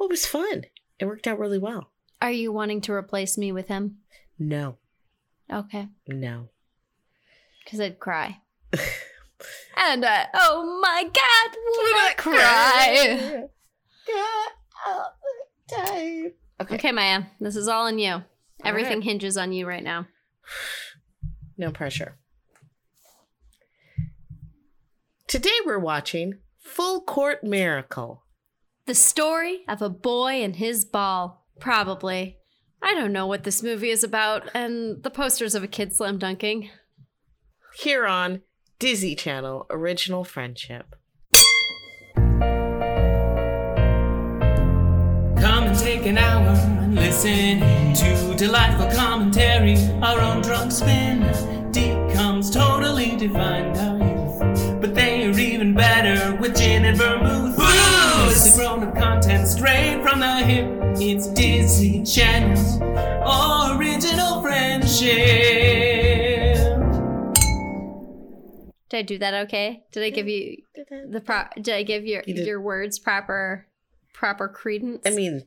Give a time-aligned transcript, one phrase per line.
[0.00, 0.64] Oh, it was fun.
[0.98, 1.90] It worked out really well.
[2.22, 3.98] Are you wanting to replace me with him?
[4.38, 4.76] No,
[5.52, 5.88] Okay.
[6.08, 6.48] no.
[7.62, 8.38] Because I'd cry.
[9.76, 13.44] and uh, oh my god, would I cry?
[15.72, 16.32] Okay.
[16.60, 18.24] Okay, Maya, this is all on you.
[18.64, 19.04] Everything right.
[19.04, 20.06] hinges on you right now.
[21.56, 22.16] No pressure.
[25.26, 28.22] Today we're watching Full Court Miracle.
[28.86, 31.46] The story of a boy and his ball.
[31.60, 32.38] Probably.
[32.82, 36.18] I don't know what this movie is about, and the posters of a kid slam
[36.18, 36.70] dunking.
[37.76, 38.40] Here on
[38.78, 40.96] Disney Channel Original Friendship.
[45.36, 47.60] Come and take an hour and listen
[47.94, 49.76] to delightful commentary.
[50.02, 51.20] Our own drunk spin
[51.72, 54.80] DComs totally defined our youth.
[54.80, 57.69] But they are even better with gin and vermouth.
[58.20, 58.46] Booze!
[58.46, 60.66] It's a grown up content straight from the hip.
[61.00, 62.82] It's Disney Channel
[63.78, 65.16] Original Friendship.
[68.90, 69.84] Did I do that okay?
[69.92, 70.58] Did I give you
[71.08, 72.46] the pro did I give your You did.
[72.46, 73.66] your words proper
[74.12, 75.02] proper credence?
[75.06, 75.44] I mean,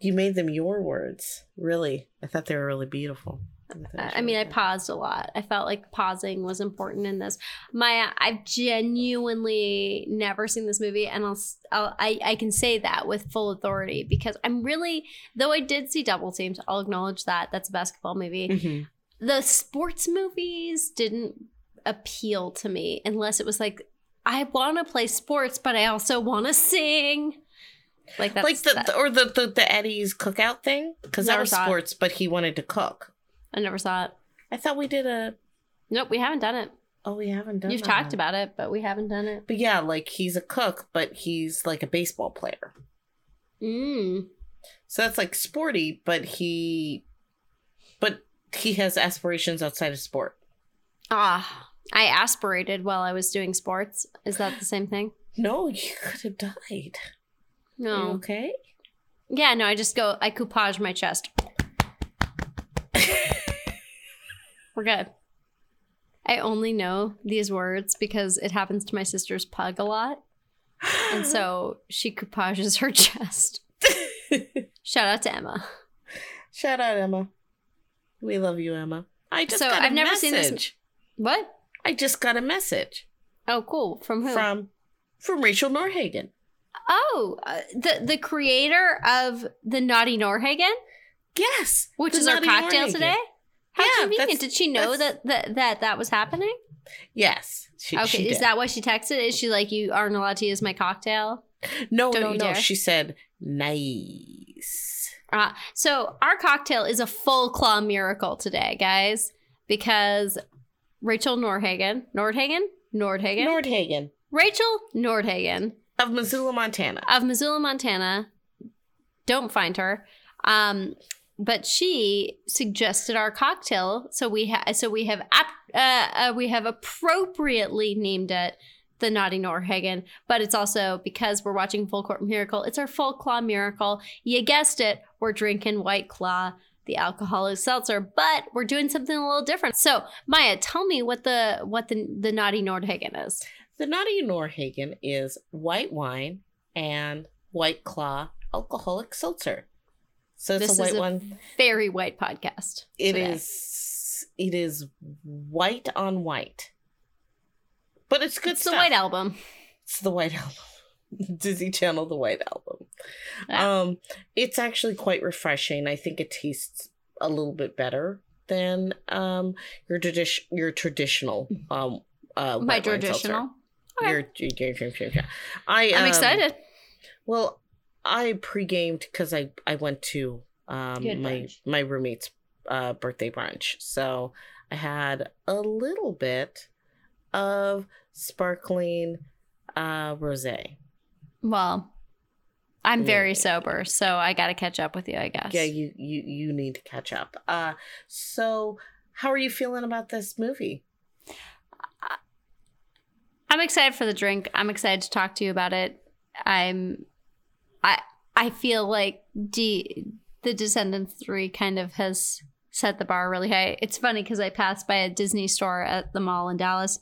[0.00, 1.44] you made them your words.
[1.56, 2.08] Really.
[2.22, 3.40] I thought they were really beautiful.
[3.68, 5.30] Thought it was I mean, I paused a lot.
[5.34, 7.38] I felt like pausing was important in this.
[7.72, 11.38] Maya, I've genuinely never seen this movie, and I'll,
[11.72, 15.04] I'll I I can say that with full authority because I'm really
[15.34, 16.58] though I did see Double Teamed.
[16.68, 18.48] I'll acknowledge that that's a basketball movie.
[18.48, 18.86] Mhm.
[19.20, 21.34] The sports movies didn't
[21.86, 23.82] appeal to me unless it was like
[24.26, 27.34] I want to play sports, but I also want to sing.
[28.18, 31.50] Like that's like the, that- or the, the the Eddie's cookout thing because that was
[31.50, 33.12] sports, but he wanted to cook.
[33.54, 34.10] I never saw it.
[34.50, 35.34] I thought we did a.
[35.90, 36.72] Nope, we haven't done it.
[37.04, 37.70] Oh, we haven't done.
[37.70, 37.74] It.
[37.74, 39.44] You've that talked about it, but we haven't done it.
[39.46, 42.74] But yeah, like he's a cook, but he's like a baseball player.
[43.62, 44.26] Mm.
[44.86, 47.04] So that's like sporty, but he,
[48.00, 50.36] but he has aspirations outside of sport.
[51.10, 54.06] Ah, I aspirated while I was doing sports.
[54.24, 55.12] Is that the same thing?
[55.36, 56.96] No, you could have died.
[57.76, 58.12] No.
[58.12, 58.54] okay?
[59.28, 61.28] Yeah, no, I just go, I coupage my chest.
[64.74, 65.08] We're good.
[66.26, 70.22] I only know these words because it happens to my sister's pug a lot.
[71.12, 73.60] And so she coupages her chest.
[74.82, 75.64] Shout out to Emma.
[76.52, 77.28] Shout out Emma.
[78.20, 79.04] We love you, Emma.
[79.30, 80.20] I just So, got a I've never message.
[80.30, 80.72] seen this-
[81.16, 81.56] What?
[81.84, 83.06] I just got a message
[83.46, 84.00] Oh, cool.
[84.02, 84.32] From who?
[84.32, 84.70] from
[85.18, 86.30] from Rachel Nordhagen.
[86.88, 90.72] oh, uh, the the creator of the Naughty Nordhagen,
[91.36, 92.92] Yes, which is our cocktail Nordhagen.
[92.92, 93.16] today.
[93.74, 94.40] How Yeah, convenient!
[94.40, 96.54] Did she know that, that that that was happening?
[97.14, 99.18] Yes, she, Okay, she is that why she texted?
[99.26, 101.44] Is she like, you aren't allowed to use my cocktail?
[101.90, 102.38] no, Don't no, no?
[102.38, 102.54] dare.
[102.56, 105.10] She said nice.
[105.32, 109.32] Uh, so our cocktail is a full claw miracle today, guys,
[109.66, 110.38] because
[111.02, 112.60] Rachel Nordhagen, Nordhagen,
[112.94, 117.00] Nordhagen, Nordhagen Rachel Nordhagen of Missoula, Montana.
[117.08, 118.28] of Missoula, Montana.
[119.26, 120.06] Don't find her.
[120.44, 120.94] Um,
[121.38, 126.48] but she suggested our cocktail, so we ha- so we have ap- uh, uh, we
[126.48, 128.56] have appropriately named it
[129.00, 132.62] the Naughty Nordhagen, but it's also because we're watching Full Court Miracle.
[132.62, 134.00] It's our Full Claw Miracle.
[134.22, 135.00] You guessed it.
[135.20, 136.52] We're drinking White Claw,
[136.86, 139.76] the alcoholic seltzer, but we're doing something a little different.
[139.76, 143.42] So Maya, tell me what the what the the Naughty Nordhagen is.
[143.78, 146.40] The Naughty Nordhagen is white wine
[146.76, 149.66] and white claw alcoholic seltzer.
[150.44, 151.38] So it's This a white is a one.
[151.56, 152.84] very white podcast.
[152.98, 153.32] It today.
[153.32, 154.26] is.
[154.36, 154.86] It is
[155.22, 156.70] white on white,
[158.10, 158.72] but it's good It's stuff.
[158.72, 159.36] the White Album.
[159.84, 160.52] It's the White Album.
[161.38, 162.86] Disney Channel, the White Album.
[163.48, 163.98] Um,
[164.36, 165.86] it's actually quite refreshing.
[165.86, 166.90] I think it tastes
[167.22, 169.54] a little bit better than um
[169.88, 172.00] your tradition your traditional um
[172.36, 173.00] uh My white wine seltzer.
[173.00, 173.50] traditional.
[174.02, 174.10] Okay.
[174.10, 175.24] Your, your, your, your, your-
[175.66, 176.54] I I'm um, excited.
[177.24, 177.60] Well,
[178.04, 181.58] I pre-gamed because I I went to um my brunch.
[181.66, 182.30] my roommate's
[182.68, 184.32] uh birthday brunch, so
[184.70, 186.68] I had a little bit
[187.32, 189.18] of sparkling
[189.76, 190.76] uh rosé.
[191.42, 191.92] Well,
[192.84, 193.34] I'm very Yeah.
[193.34, 195.52] sober, so I got to catch up with you, I guess.
[195.54, 197.36] Yeah, you you you need to catch up.
[197.48, 197.74] Uh,
[198.08, 198.78] so
[199.12, 200.84] how are you feeling about this movie?
[203.50, 204.48] I'm excited for the drink.
[204.54, 206.02] I'm excited to talk to you about it.
[206.44, 207.06] I'm
[207.84, 208.00] I
[208.34, 210.06] I feel like D
[210.42, 212.40] the Descendants 3 kind of has
[212.70, 213.78] set the bar really high.
[213.80, 216.98] It's funny cuz I passed by a Disney store at the mall in Dallas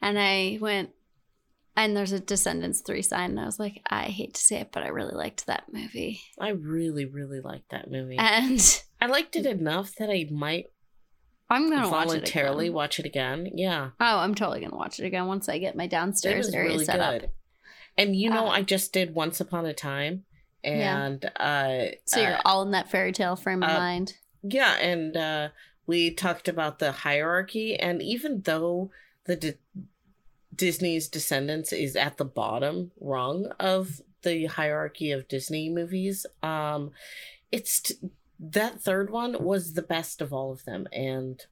[0.00, 0.90] and I went
[1.76, 3.30] and there's a Descendants 3 sign.
[3.30, 6.20] And I was like, I hate to say it, but I really liked that movie.
[6.38, 8.16] I really, really liked that movie.
[8.16, 8.60] And
[9.00, 10.66] I liked it enough that I might
[11.50, 13.50] I'm going to watch it voluntarily watch it again.
[13.54, 13.90] Yeah.
[14.00, 16.84] Oh, I'm totally going to watch it again once I get my downstairs area really
[16.84, 17.24] set good.
[17.24, 17.30] up.
[17.96, 20.24] And you know, Uh, I just did Once Upon a Time.
[20.62, 21.06] Yeah.
[21.06, 24.14] And uh So you're uh, all in that fairy tale frame of uh, mind.
[24.42, 25.48] yeah, and uh
[25.86, 28.90] we talked about the hierarchy and even though
[29.26, 29.52] the D-
[30.54, 36.90] Disney's Descendants is at the bottom rung of the hierarchy of Disney movies, um
[37.52, 37.96] it's t-
[38.40, 41.42] that third one was the best of all of them and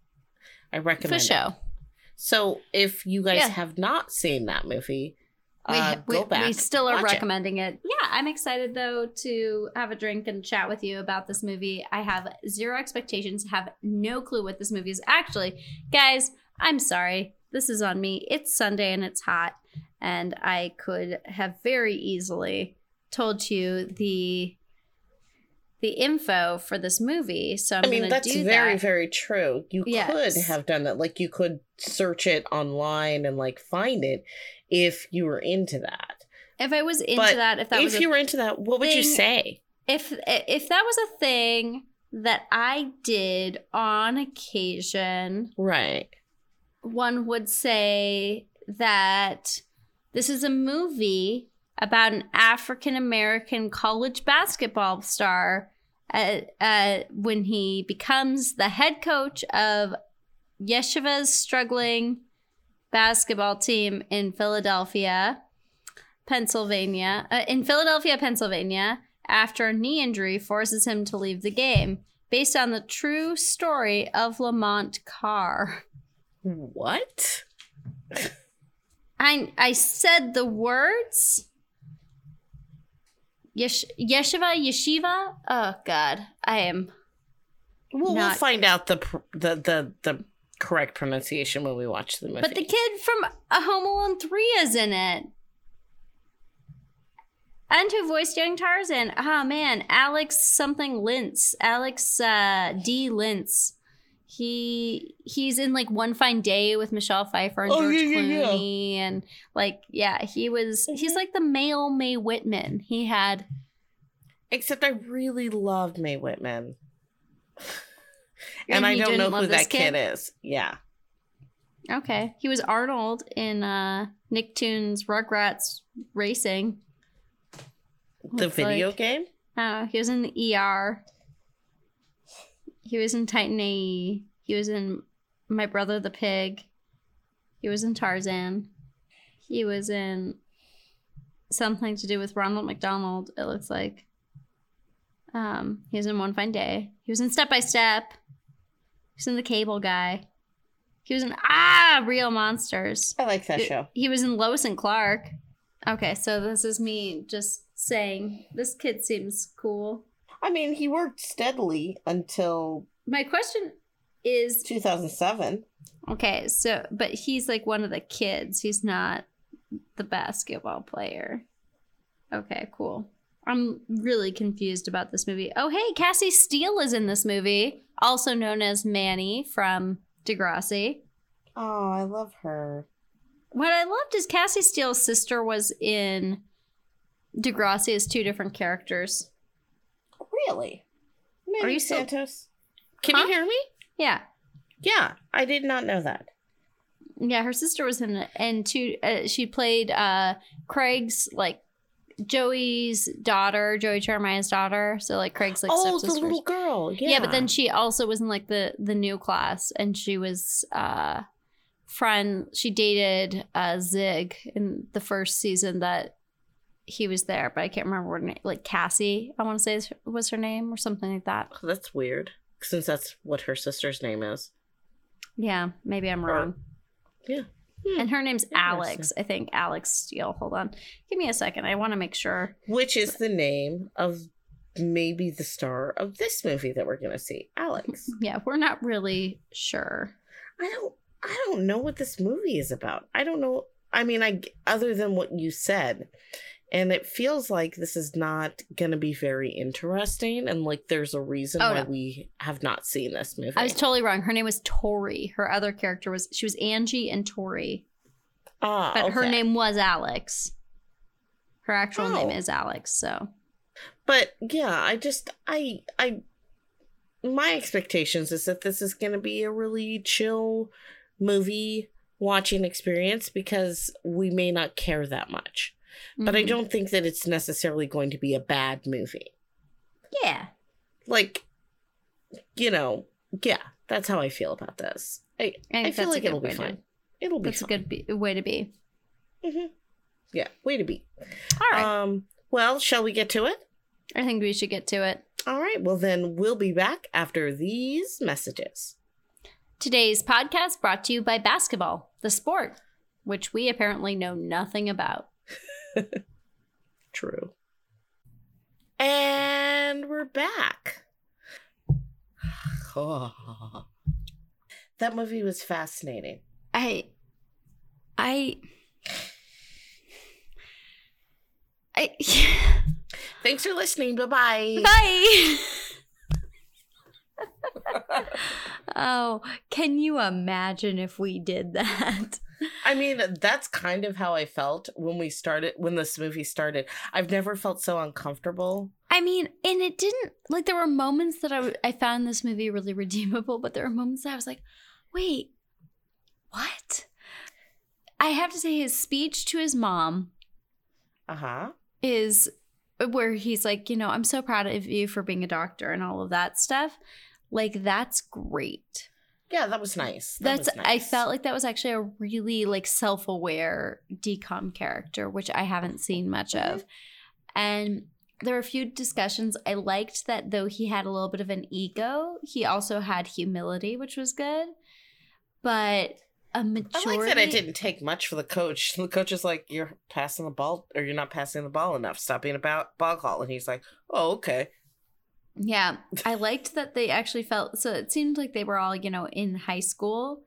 [0.73, 1.53] I For recommend it.
[2.17, 3.49] So if you guys Yeah.
[3.49, 5.17] have not seen that movie,
[5.67, 6.47] uh, we, go back.
[6.47, 7.15] we still are watch it.
[7.15, 7.81] recommending it.
[7.85, 11.87] Yeah, I'm excited though to have a drink and chat with you about this movie.
[11.93, 15.01] I have zero expectations, have no clue what this movie is.
[15.07, 15.63] Actually,
[15.93, 17.35] guys, I'm sorry.
[17.53, 18.27] This is on me.
[18.31, 19.55] It's Sunday and it's hot,
[20.01, 22.77] and I could have very easily
[23.11, 24.57] told you the
[25.83, 27.57] the info for this movie.
[27.59, 28.81] So I'm I mean, that's very, that.
[28.81, 29.65] very true.
[29.71, 30.35] You Yes.
[30.35, 30.97] could have done that.
[30.97, 34.25] Like, you could search it online and, like, find it
[34.71, 36.25] if you were into that.
[36.59, 38.59] if I was into But that, if that if was a you were into that,
[38.61, 39.61] what would you say?
[39.89, 46.09] if if that was a thing that I did on occasion, Right.
[46.83, 49.61] one would say that
[50.13, 51.49] this is a movie
[51.83, 55.73] about an African American college basketball star
[56.15, 59.93] uh, uh, when he becomes the head coach of
[60.63, 62.21] Yeshiva's struggling
[62.93, 65.43] basketball team in Philadelphia,
[66.25, 67.27] Pennsylvania.
[67.33, 71.99] Uh, in Philadelphia, Pennsylvania, after a knee injury forces him to leave the game,
[72.31, 75.83] based on the true story of Lamont Carr.
[76.43, 77.43] What?
[79.19, 81.49] I I said the words.
[83.55, 85.35] Yesh, yeshiva, yeshiva.
[85.49, 86.91] Oh God, I am.
[87.93, 90.25] Well, we'll Not- find out the, pr- the the the
[90.59, 92.41] correct pronunciation when we watch the movie.
[92.41, 95.27] But the kid from A Home Alone three is in it,
[97.69, 99.13] and who voiced young Tarzan?
[99.19, 103.75] Oh man, Alex something Linz, Alex uh, D Linz.
[104.35, 108.21] He he's in like One Fine Day with Michelle Pfeiffer and Oh, George yeah, yeah,
[108.21, 108.47] yeah.
[108.47, 109.25] Clooney, and
[109.55, 111.17] like yeah, he was he's Mhm.
[111.17, 112.81] like the male Mae Whitman.
[112.81, 113.45] He had
[114.51, 116.77] Except I really loved Mae Whitman.
[118.69, 120.13] And and I don't know who that kid kid?
[120.13, 120.33] is.
[120.43, 120.77] Yeah.
[121.91, 122.35] Okay.
[122.39, 125.81] He was Arnold in uh Nicktoons Rugrats
[126.15, 126.79] Racing.
[128.33, 129.25] The video like- game?
[129.57, 131.05] Uh, he was in the ER.
[132.83, 134.25] He was in Titan AE.
[134.45, 135.03] He was in
[135.49, 136.63] My Brother the Pig.
[137.61, 138.69] He was in Tarzan.
[139.47, 140.37] He was in
[141.51, 144.07] something to do with Ronald McDonald, it looks like.
[145.35, 146.91] Um, he was in One Fine Day.
[147.05, 148.13] He was in Step by Step.
[149.15, 150.27] He was in The Cable Guy.
[151.05, 153.15] He was in Ah Real Monsters.
[153.19, 153.89] I like that He- show.
[153.93, 155.31] He was in Lois and Clark.
[155.87, 160.05] Okay, so this is me just saying this kid seems cool.
[160.43, 163.73] I mean, he worked steadily until My question
[164.25, 165.65] is 2007.
[166.11, 168.61] okay, so but he's like one of the kids.
[168.61, 169.25] He's not
[169.97, 171.45] the basketball player.
[172.33, 173.09] Okay, cool.
[173.47, 175.51] I'm really confused about this movie.
[175.57, 181.01] Oh, hey, Cassie Steele is in this movie, also known as Manny from Degrassi.
[181.57, 182.87] Oh, I love her.
[183.51, 186.43] What I loved is Cassie Steele's sister was in
[187.37, 189.29] Degrassi as two different characters.
[190.33, 190.85] Really?
[191.47, 192.49] Manny you so- Santos?
[193.03, 193.23] Can Huh?
[193.23, 193.59] you hear me?
[193.99, 194.21] Yeah,
[194.81, 196.29] Yeah, I did not know that.
[197.19, 197.43] yeah.
[197.43, 198.97] Her sister was in it, and two.
[199.03, 200.35] Uh, she played uh,
[200.67, 201.63] Craig's like
[202.27, 204.99] Joey's daughter, Joey Jeremiah's daughter.
[205.01, 206.93] So like Craig's like oh, the little girl.
[206.93, 207.11] Yeah.
[207.11, 207.21] yeah.
[207.21, 211.23] but then she also was in like the the new class, and she was uh
[211.87, 212.47] friend.
[212.55, 216.17] She dated uh Zig in the first season that
[216.87, 218.39] he was there, but I can't remember what her name.
[218.43, 221.51] Like Cassie, I want to say was her name or something like that.
[221.63, 222.31] Oh, that's weird.
[222.61, 224.51] Since that's what her sister's name is.
[225.37, 226.55] Yeah, maybe I'm Or- wrong.
[227.29, 227.43] Yeah.
[227.87, 229.13] Hmm, and her name's Alex.
[229.17, 230.33] I think Alex Steele.
[230.39, 230.71] Hold on.
[231.11, 231.65] Give me a second.
[231.67, 232.57] I want to make sure.
[232.69, 234.19] Which is the name of
[234.79, 238.09] maybe the star of this movie that we're gonna see, Alex.
[238.21, 240.15] Yeah, we're not really sure.
[240.61, 243.09] I don't I don't know what this movie is about.
[243.15, 243.67] I don't know.
[243.93, 246.09] I mean, I other than what you said,
[246.73, 251.15] and it feels like this is not going to be very interesting, and like there's
[251.15, 251.89] a reason Oh, why no.
[251.91, 253.53] we have not seen this movie.
[253.57, 254.23] I was totally wrong.
[254.23, 255.33] Her name was Tori.
[255.37, 257.85] Her other character was she was Angie and Tori.
[258.61, 260.53] Ah, but her name was Alex.
[261.67, 262.37] Her actual name Oh.
[262.37, 262.93] is Alex.
[262.93, 263.29] So
[264.07, 266.23] But yeah, I just I I
[267.23, 270.71] my expectations is that this is going to be a really chill
[271.21, 271.89] movie
[272.19, 275.75] watching experience because we may not care that much.
[276.19, 276.49] But I mhm.
[276.49, 279.33] don't think that it's necessarily going to be a bad movie.
[280.23, 280.47] Yeah.
[281.07, 281.45] Like
[282.57, 283.07] you know,
[283.43, 285.21] yeah, that's how I feel about this.
[285.41, 286.79] I I I, feel like it'll be fine.
[287.21, 288.73] It'll be That's a good be- way to be.
[289.45, 289.67] Mm-hmm.
[290.33, 291.05] Yeah, way to be.
[291.21, 291.85] All right.
[291.85, 293.67] Um well, shall we get to it?
[294.15, 295.25] I think we should get to it.
[295.47, 295.83] All right.
[295.83, 298.97] Well, then we'll be back after these messages.
[299.79, 302.81] Today's podcast brought to you by basketball, the sport,
[303.25, 305.29] which we apparently know nothing about.
[307.13, 307.51] True.
[308.99, 311.05] And we're back.
[314.99, 316.41] That movie was fascinating.
[316.73, 317.07] I
[318.17, 318.59] I
[321.97, 322.11] I
[323.43, 324.15] Thanks for listening.
[324.15, 324.83] Bye bye.
[324.85, 325.57] Bye.
[328.95, 332.39] oh, can you imagine if we did that?
[332.85, 336.87] I mean, that's kind of how I felt when we started, when this movie started.
[337.13, 338.91] I've never felt so uncomfortable.
[339.11, 342.71] I mean, and it didn't like there were moments that I, I found this movie
[342.71, 344.63] really redeemable, but there were moments that I was like,
[345.15, 345.53] wait,
[346.51, 347.07] what?
[348.21, 350.31] I have to say, his speech to his mom
[351.29, 351.69] Uh huh.
[352.03, 352.49] is
[353.11, 356.03] where he's like, you know, I'm so proud of you for being a doctor and
[356.03, 356.99] all of that stuff.
[357.51, 359.09] Like, that's great.
[359.53, 360.39] Yeah, that was nice.
[360.39, 365.29] That That's was I felt like that was actually a really like self-aware decom character,
[365.29, 366.75] which I haven't seen much Mm-hmm.
[366.75, 366.85] of.
[367.55, 368.07] And
[368.41, 369.57] there were a few discussions.
[369.67, 373.27] I liked that though he had a little bit of an ego, he also had
[373.27, 374.69] humility, which was good.
[375.63, 376.17] But
[376.55, 378.95] a majority I like that it didn't take much for the coach.
[378.97, 382.19] The coach is like, "You're passing the ball, or you're not passing the ball enough.
[382.19, 384.69] Stop being about ball call." And he's like, "Oh, okay."
[385.55, 387.93] Yeah, I liked that they actually felt so.
[387.93, 390.45] It seemed like they were all, you know, in high school,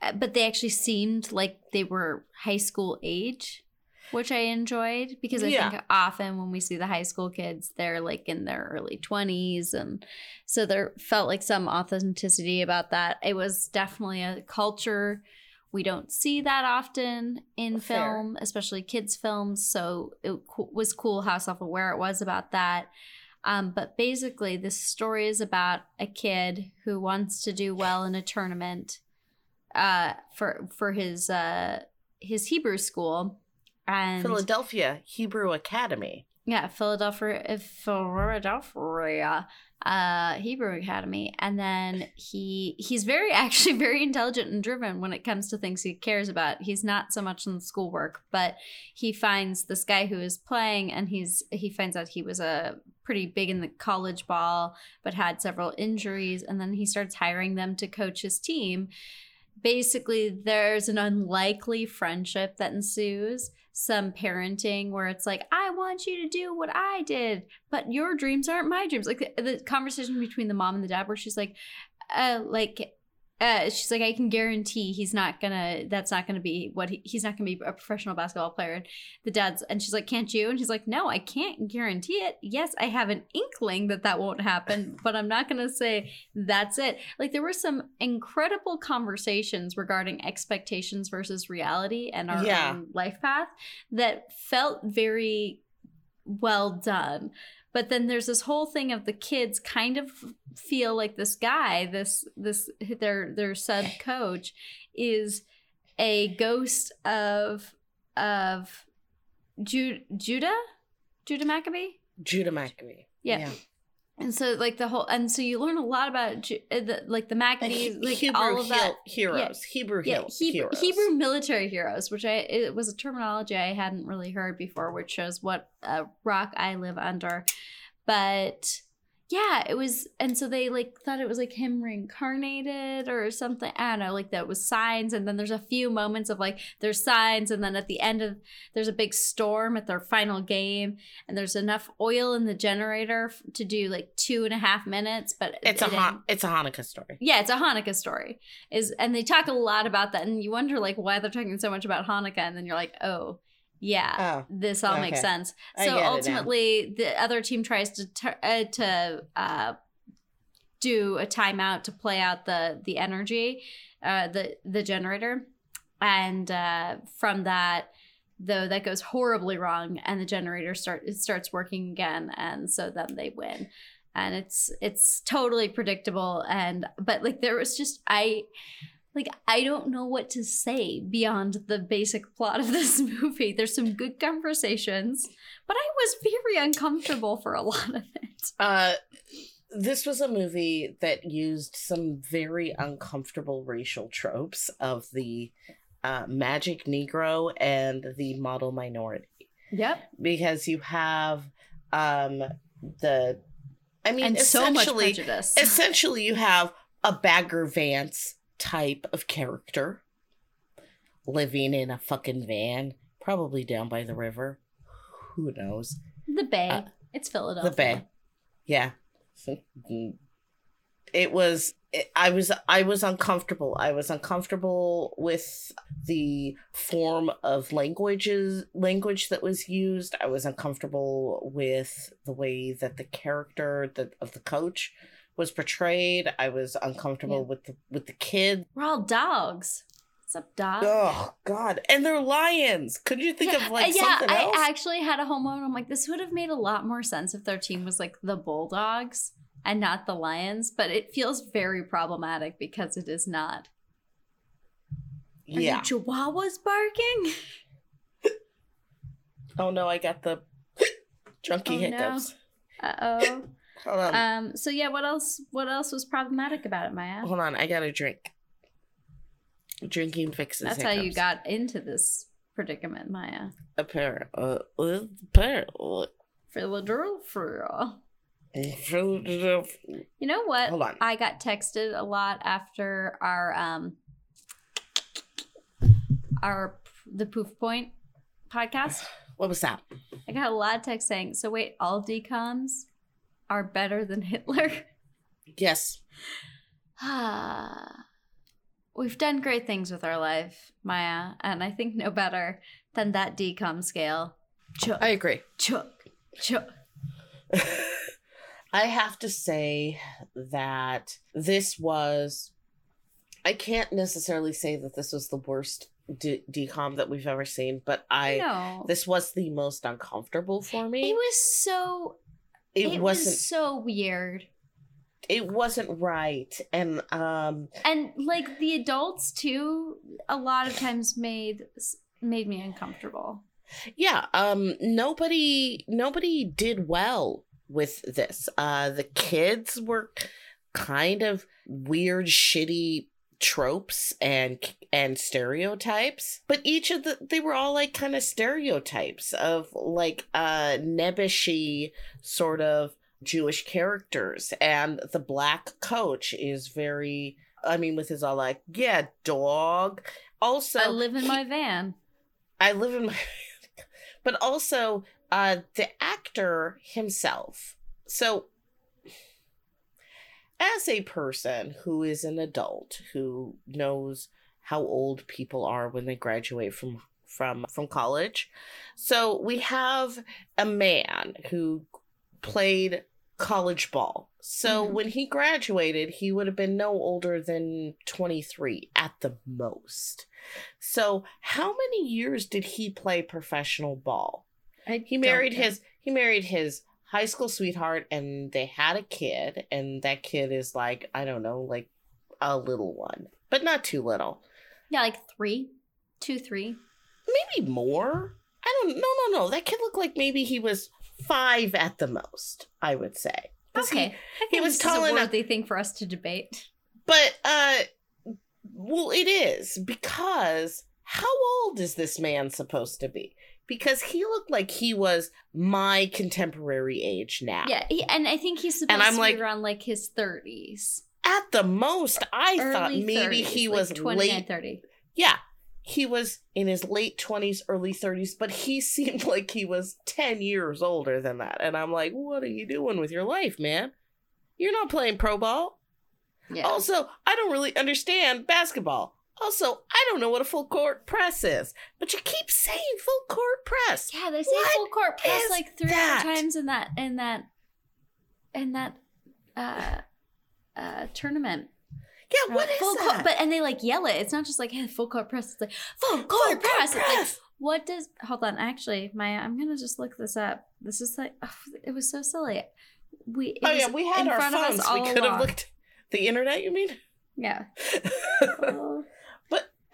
[0.00, 3.62] uh, but they actually seemed like they were high school age,
[4.10, 5.70] which I enjoyed because I Yeah.
[5.70, 9.74] think often when we see the high school kids, they're like in their early 20s.
[9.74, 10.04] And
[10.44, 13.18] so there felt like some authenticity about that.
[13.22, 15.22] It was definitely a culture.
[15.70, 18.12] We don't see that often in Fair.
[18.14, 19.64] film, especially kids' films.
[19.64, 22.88] So it was cool how self aware it was about that.
[23.44, 28.14] Um, but basically, this story is about a kid who wants to do well in
[28.14, 28.98] a tournament
[29.74, 31.80] uh, for for his uh,
[32.20, 33.40] his Hebrew school,
[33.86, 36.26] and Philadelphia Hebrew Academy.
[36.44, 39.48] yeah, Philadelphia, Philadelphia
[39.84, 45.24] uh, Hebrew Academy, and then he he's very actually very intelligent and driven when it
[45.24, 46.62] comes to things he cares about.
[46.62, 48.56] He's not so much in the schoolwork, but
[48.94, 52.76] he finds this guy who is playing, and he's he finds out he was a
[53.04, 57.54] pretty big in the college ball, but had several injuries, and then he starts hiring
[57.54, 58.88] them to coach his team.
[59.60, 66.22] Basically, there's an unlikely friendship that ensues some parenting where it's like i want you
[66.22, 70.20] to do what i did but your dreams aren't my dreams like the, the conversation
[70.20, 71.56] between the mom and the dad where she's like
[72.14, 72.92] uh like
[73.42, 75.82] uh, she's like, I can guarantee he's not gonna.
[75.88, 78.74] That's not gonna be what he, he's not gonna be a professional basketball player.
[78.74, 78.86] And
[79.24, 80.48] the dad's and she's like, can't you?
[80.48, 82.38] And he's like, no, I can't guarantee it.
[82.40, 86.78] Yes, I have an inkling that that won't happen, but I'm not gonna say that's
[86.78, 86.98] it.
[87.18, 92.70] Like there were some incredible conversations regarding expectations versus reality and our Yeah.
[92.70, 93.48] own life path
[93.90, 95.58] that felt very
[96.24, 97.32] well done.
[97.72, 100.10] But then there's this whole thing of the kids kind of
[100.56, 102.68] feel like this guy, this this
[103.00, 104.54] their their sub coach
[104.94, 105.42] is
[105.98, 107.74] a ghost of
[108.16, 108.84] of
[109.62, 110.58] Ju- Judah
[111.24, 111.98] Judah Maccabee.
[112.22, 113.06] Judah Maccabee.
[113.22, 113.48] Yeah.
[114.22, 117.28] And so like the whole and so you learn a lot about uh, the, like
[117.28, 118.78] the Maccabees, like Hebrew all of that.
[118.80, 119.62] hel- heroes.
[119.62, 120.80] Hebrew Yeah, Hebrew, heroes.
[120.80, 125.10] Hebrew military heroes, which I it was a terminology I hadn't really heard before, which
[125.10, 127.44] shows what uh, rock I live under.
[128.06, 128.80] But
[129.32, 133.72] yeah, it was, and so they like thought it was like him reincarnated or something.
[133.76, 136.58] I don't know, like that was signs, and then there's a few moments of like
[136.80, 138.36] there's signs, and then at the end of
[138.74, 143.30] there's a big storm at their final game, and there's enough oil in the generator
[143.32, 146.44] f- to do like two and a half minutes, but It's a it Han- it's
[146.44, 147.18] a Hanukkah story.
[147.20, 148.40] yeah, it's a Hanukkah story.
[148.70, 151.58] Is and they talk a lot about that, and you wonder like why they're talking
[151.58, 153.38] so much about Hanukkah, and then you're like, oh,
[153.84, 154.14] yeah,
[154.46, 155.54] Oh, this all makes sense.
[155.76, 156.12] So get it now.
[156.12, 159.72] ultimately, the other team tries to tur uh, to uh,
[160.80, 163.62] do a timeout to play out the the energy,
[164.02, 165.46] uh, the the generator.
[166.00, 167.90] and uh, from that
[168.38, 172.90] though that goes horribly wrong and the generator start it starts working again and so
[172.90, 173.68] then they win
[174.16, 178.42] and it's it's totally predictable and but like there was just i
[179.14, 183.52] like i don't know what to say beyond the basic plot of this movie.
[183.52, 185.28] There's some good conversations
[185.66, 188.50] but i was very uncomfortable for a lot of it.
[188.58, 188.94] Uh,
[189.70, 195.50] this was a movie that used some very uncomfortable racial tropes of the
[196.04, 199.28] uh, magic Negro and the model minority.
[199.70, 199.98] Yep.
[200.20, 201.44] Because you have
[201.92, 202.42] um
[203.00, 203.40] the
[204.04, 205.54] I mean and so much prejudice.
[205.56, 206.72] essentially you have
[207.04, 210.02] a Bagger Vance type of character
[211.26, 214.58] living in a fucking van, probably down by the river.
[215.34, 215.96] Who knows?
[216.34, 218.04] the bay uh, it's philadelphia The bay.
[218.64, 218.90] Yeah.
[221.12, 223.76] It was it, I was I was uncomfortable.
[223.78, 225.72] I was uncomfortable with
[226.06, 230.14] the form of languages language that was used.
[230.20, 234.92] I was uncomfortable with the way that the character that of the coach
[235.36, 236.32] was portrayed.
[236.38, 237.48] I was uncomfortable Yeah.
[237.48, 238.66] with the with the kid.
[238.74, 239.84] we're all dogs
[240.20, 241.80] what's up dog Oh God!
[241.88, 242.98] And they're lions.
[242.98, 245.64] Could you think yeah, of like uh, yeah, something I actually had a home moment.
[245.64, 248.16] I'm like, this would have made a lot more sense if their team was like
[248.22, 249.32] the Bulldogs
[249.64, 253.68] and not the Lions, but it feels very problematic because it is not.
[255.54, 255.80] Are yeah.
[255.80, 257.32] Chihuahuas barking?
[259.58, 259.86] Oh no!
[259.86, 260.40] I got the
[261.46, 261.78] junky Oh, no.
[261.78, 262.34] hiccups.
[262.82, 263.42] Uh oh.
[263.84, 264.14] Hold on.
[264.14, 264.56] um.
[264.56, 265.40] So yeah, what else?
[265.50, 267.20] What else was problematic about it, Maya?
[267.26, 268.30] Hold on, I got a drink.
[269.86, 270.68] Drinking fixes.
[270.68, 273.48] That's how you got into this predicament, Maya.
[273.78, 276.06] Appar- uh, uh, apparently.
[276.50, 277.66] Philadelphia.
[280.18, 280.68] You know what?
[280.70, 280.96] Hold on.
[281.00, 283.96] I got texted a lot after our um
[286.42, 286.76] our
[287.12, 287.88] the Poof Point
[288.52, 289.04] podcast.
[289.38, 289.80] What was that?
[290.28, 292.84] I got a lot of text saying, "So wait, all decoms
[293.52, 294.70] are better than Hitler."
[295.56, 296.00] Yes.
[297.00, 298.06] Ah,
[298.96, 302.60] we've done great things with our life, Maya, and I think no better
[302.94, 304.36] than that decom scale.
[304.78, 305.40] Chuck, I agree.
[305.58, 306.04] chuck,
[306.40, 306.68] chuck.
[308.72, 310.00] I have to say
[310.34, 312.52] that this was.
[313.44, 315.88] I can't necessarily say that this was the worst
[316.18, 318.38] d- decom that we've ever seen, but I.
[318.38, 321.10] no, This was the most uncomfortable for me.
[321.10, 322.16] it was so.
[322.74, 323.26] It, It, wasn't.
[323.26, 324.46] was so weird.
[325.28, 329.96] it wasn't right, and um, and like the adults too
[330.28, 331.64] a lot of times made
[332.20, 333.42] made me uncomfortable
[333.96, 340.10] yeah um nobody nobody did well with this uh the kids were
[340.74, 343.06] kind of weird shitty
[343.42, 349.32] tropes and and stereotypes but each of the they were all like kind of stereotypes
[349.34, 357.76] of like uh nebbishy sort of jewish characters and the black coach is very i
[357.76, 360.00] mean with his all like yeah dog
[360.40, 361.94] also i live in he- my van
[362.62, 363.16] I live in my
[364.22, 365.02] but also
[365.32, 367.74] uh the actor himself.
[368.06, 368.46] So
[370.62, 374.28] as a person who is an adult who knows
[374.60, 378.50] how old people are when they graduate from from from college.
[378.94, 380.18] So we have
[380.58, 381.86] a man who
[382.42, 383.04] played
[383.38, 384.28] college ball.
[384.40, 384.92] So Mhm.
[384.92, 390.26] when he graduated, he would have been no older than 23 at the most.
[390.78, 394.46] So how many years did he play professional ball?
[394.86, 395.62] I He married know.
[395.62, 400.50] his he married his high school sweetheart and they had a kid and that kid
[400.50, 401.88] is like I don't know, like
[402.40, 404.42] a little one, but not too little.
[404.90, 405.70] yeah like three
[406.20, 406.74] two three
[407.56, 408.34] Maybe more.
[408.64, 409.50] I don't no no no.
[409.50, 410.90] That kid looked like maybe he was
[411.28, 413.50] 5 at the most, I would say.
[413.74, 416.68] he- okay think he was tall enough- worthy thing for us to debate
[417.06, 417.78] But uh
[418.74, 421.26] well it is because how
[421.64, 423.34] old is this man supposed to be?
[423.76, 427.64] Because he looked like he was my contemporary age now.
[427.68, 431.02] yeah he, and i think he's supposed I'm to like- be around like his 30s
[431.24, 434.48] At the most, I thought maybe 30s, he like was 29 late.
[434.48, 434.82] 30
[435.14, 435.36] Yeah,
[435.82, 440.42] he was in his late 20s, early 30s, but he seemed like he was 10
[440.42, 441.58] years older than that.
[441.60, 443.92] And I'm like, what are you doing with your life, man?
[444.58, 445.78] You're not playing pro ball.
[446.52, 449.16] yeah Also, I don't really understand basketball.
[449.40, 453.36] Also, I don't know what a full court press is, but you keep saying full
[453.36, 454.10] court press.
[454.14, 456.22] yeah they say What full court press like three that?
[456.24, 457.44] times in that in that
[458.54, 458.96] in that
[459.56, 459.98] uh
[460.76, 461.68] uh tournament
[462.30, 463.00] Yeah, what Uh, is full that?
[463.14, 464.16] court, but and they like yell it.
[464.16, 465.52] It's not just like hey, full court press.
[465.52, 466.94] It's like full court Full court press.
[466.94, 468.08] It's like what does?
[468.22, 470.66] Hold on, actually, Maya, I'm gonna just look this up.
[470.80, 472.62] This is like oh, it was so silly.
[473.26, 475.00] We oh yeah, we had our front of us phones.
[475.08, 475.70] We could have looked
[476.10, 476.62] the internet.
[476.62, 476.88] You mean?
[477.36, 477.64] Yeah.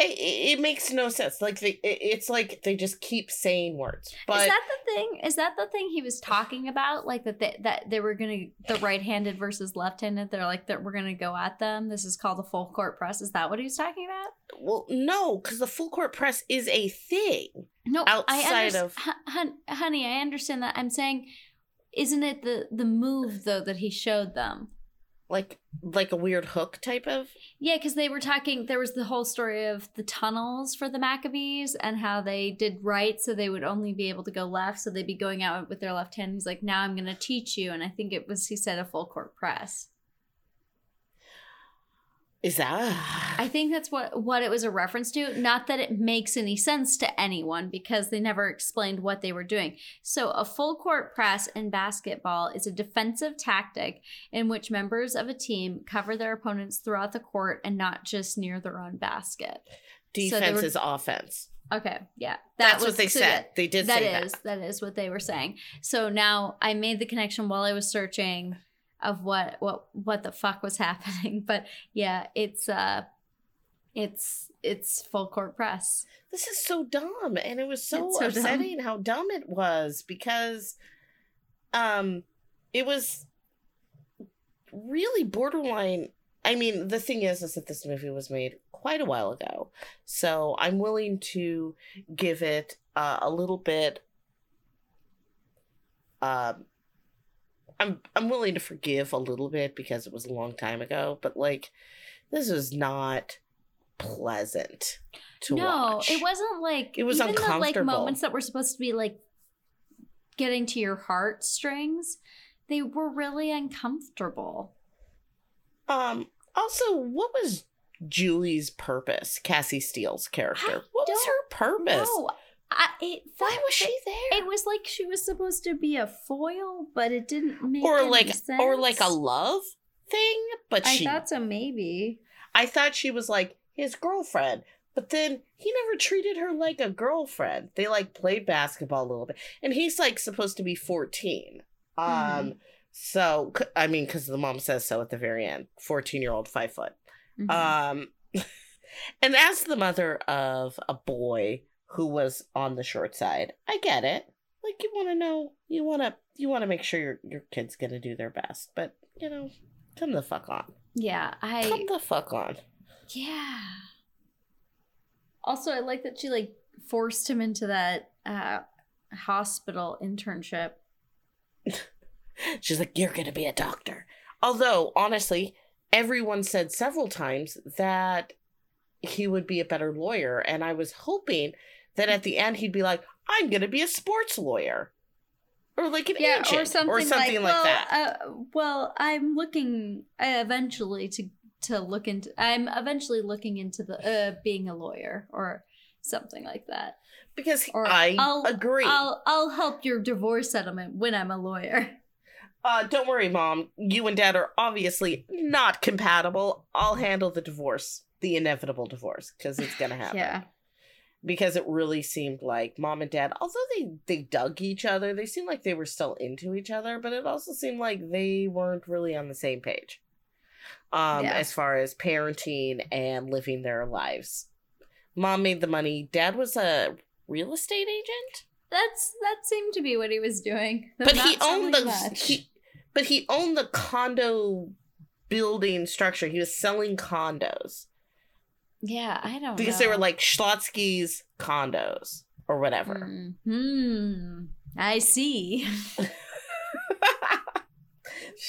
[0.00, 1.40] it, it, makes no sense.
[1.40, 4.14] Like they, it, it's like they just keep saying words.
[4.26, 5.20] But is that the thing?
[5.24, 7.06] Is that the thing he was talking about?
[7.06, 10.30] Like that they, that they were gonna the right-handed versus left-handed.
[10.30, 11.88] They're like that we're gonna go at them.
[11.88, 13.20] This is called the full court press.
[13.20, 14.32] Is that what he was talking about?
[14.60, 17.48] well, no, because the full court press is a thing.
[17.86, 18.94] No, Outside underst- of-
[19.26, 20.76] hun- honey, I understand that.
[20.76, 21.26] I'm saying,
[21.96, 24.68] isn't it the the move though that he showed them?
[25.28, 27.28] Like like a weird hook type of.
[27.60, 28.66] Yeah, because they were talking.
[28.66, 32.78] There was the whole story of the tunnels for the Maccabees and how they did
[32.82, 34.80] right, so they would only be able to go left.
[34.80, 36.32] So they'd be going out with their left hand.
[36.34, 38.78] He's like, "Now I'm going to teach you," and I think it was he said
[38.78, 39.88] a full court press.
[42.40, 43.34] Is that?
[43.36, 45.36] I think that's what what it was a reference to.
[45.40, 49.42] Not that it makes any sense to anyone because they never explained what they were
[49.42, 49.76] doing.
[50.02, 55.28] So a full court press in basketball is a defensive tactic in which members of
[55.28, 59.58] a team cover their opponents throughout the court and not just near their own basket.
[60.14, 61.48] Defense were- is offense.
[61.70, 63.48] Okay, yeah, That's what they so said.
[63.54, 64.44] they did that say is that.
[64.44, 65.58] that is what they were saying.
[65.82, 68.56] So now I made the connection while I was searching
[69.02, 71.42] of what what what the fuck was happening.
[71.46, 73.04] But yeah, it's uh
[73.94, 76.06] it's it's full court press.
[76.30, 78.28] This is so dumb, and it was so, so dumb.
[78.28, 80.76] upsetting how dumb it was because,
[81.72, 82.22] um,
[82.72, 83.26] it was
[84.72, 86.10] really borderline.
[86.44, 89.70] I mean, the thing is, is that this movie was made quite a while ago,
[90.04, 91.74] so I'm willing to
[92.14, 94.04] give it uh, a little bit.
[96.22, 96.66] Um,
[97.80, 101.18] I'm I'm willing to forgive a little bit because it was a long time ago,
[101.22, 101.70] but like,
[102.30, 103.38] this was not
[103.98, 104.98] pleasant
[105.40, 106.10] to no, watch.
[106.10, 108.92] No, it wasn't like It was even the like moments that were supposed to be
[108.92, 109.20] like
[110.36, 112.18] getting to your heartstrings.
[112.68, 114.72] They were really uncomfortable.
[115.88, 116.26] Um.
[116.54, 117.64] Also, what was
[118.08, 119.38] Julie's purpose?
[119.38, 120.66] Cassie Steele's character.
[120.68, 122.08] I what was her purpose?
[122.12, 122.30] No,
[122.70, 124.38] I, it Why was she there?
[124.40, 128.02] It was like she was supposed to be a foil, but it didn't make or
[128.08, 128.60] like, sense.
[128.60, 129.62] or like a love
[130.10, 130.46] thing.
[130.68, 132.20] But I she, thought so, maybe.
[132.54, 134.64] I thought she was like his girlfriend.
[134.94, 137.70] But then he never treated her like a girlfriend.
[137.76, 141.62] They like played basketball a little bit, and he's like supposed to be fourteen.
[141.96, 142.06] Um.
[142.06, 142.56] Mhm.
[142.90, 145.68] So I mean, because the mom says so at the very end.
[145.80, 146.94] Fourteen year old, five foot.
[147.38, 147.50] Mhm.
[147.50, 148.08] Um,
[149.22, 154.04] and as the mother of a boy who was on the short side, I get
[154.04, 154.26] it.
[154.64, 157.42] Like you want to know, you want to, you want to make sure your your
[157.50, 158.70] kid's gonna do their best.
[158.74, 159.50] But you know,
[159.98, 160.72] come the fuck on.
[160.94, 162.56] yeah, I Come the fuck on.
[163.08, 163.60] yeah.
[165.44, 166.54] Also, I like that she like
[166.88, 168.60] forced him into that uh,
[169.14, 170.72] hospital internship.
[172.60, 174.06] She's like, you're gonna be a doctor.
[174.42, 175.54] Although honestly,
[175.92, 178.34] everyone said several times that
[179.00, 181.52] he would be a better lawyer, and I was hoping
[181.98, 184.92] that at the end he'd be like, I'm gonna be a sports lawyer.
[185.76, 187.88] Or like an Yeah, agent, or something, like, like well, that.
[187.92, 191.28] Uh, well, I'm looking uh, eventually to
[191.62, 192.32] to look into.
[192.38, 195.64] I'm eventually looking into the uh, being a lawyer or
[196.00, 196.96] something like that.
[197.36, 198.84] because Or I I'll, agree.
[198.86, 201.90] I'll I'll help your divorce settlement when I'm a lawyer.
[202.64, 203.68] Uh, don't worry, mom.
[203.76, 206.66] You and dad are obviously not compatible.
[206.74, 210.18] I'll handle the divorce, the inevitable divorce, because it's gonna happen.
[210.18, 210.42] Yeah.
[211.24, 215.26] Because it really seemed like mom and dad, although they they dug each other, they
[215.26, 218.86] seemed like they were still into each other, but it also seemed like they weren't
[218.86, 220.00] really on the same page.
[220.92, 221.34] Um, Yeah.
[221.34, 224.46] as far as parenting and living their lives.
[225.16, 226.08] Mom made the money.
[226.12, 228.44] Dad was a real estate agent.
[228.70, 230.92] That's that seemed to be what he was doing.
[230.98, 232.22] but he owned the much.
[232.26, 232.48] he,
[232.94, 234.70] but he owned the condo
[235.28, 236.28] building structure.
[236.28, 237.86] He was selling condos
[238.80, 239.86] yeah, I don't because know.
[239.86, 243.32] they were like Schlotsky's condos or whatever.
[243.44, 244.44] Hmm.
[244.76, 245.66] I see.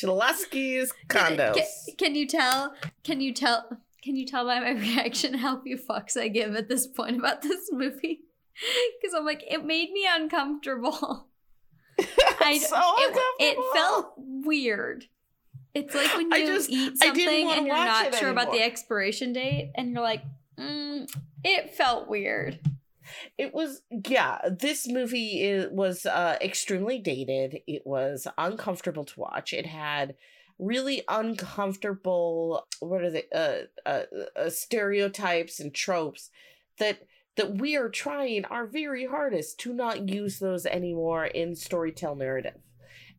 [0.02, 1.56] Schlotsky's Can- condos.
[1.56, 2.74] Can, can you tell?
[3.04, 3.70] Can you tell?
[4.04, 7.42] Can you tell by my reaction how few fucks I give at this point about
[7.44, 8.22] this movie?
[9.02, 11.28] Because I'm like, it made me uncomfortable.
[12.42, 15.06] I, so it, it felt weird.
[15.74, 19.72] It's like when you just- eat something and you're not sure about the expiration date,
[19.76, 20.24] and you're like,
[20.58, 21.10] mm,
[21.44, 22.60] it felt weird.
[23.38, 24.40] It was yeah.
[24.50, 27.62] This movie is, was uh, extremely dated.
[27.66, 29.52] It was uncomfortable to watch.
[29.52, 30.16] It had
[30.60, 34.04] really uncomfortable what are they uh, uh,
[34.36, 36.30] uh stereotypes and tropes
[36.78, 37.00] that
[37.38, 42.60] that we are trying our very hardest to not use those anymore in storytell narrative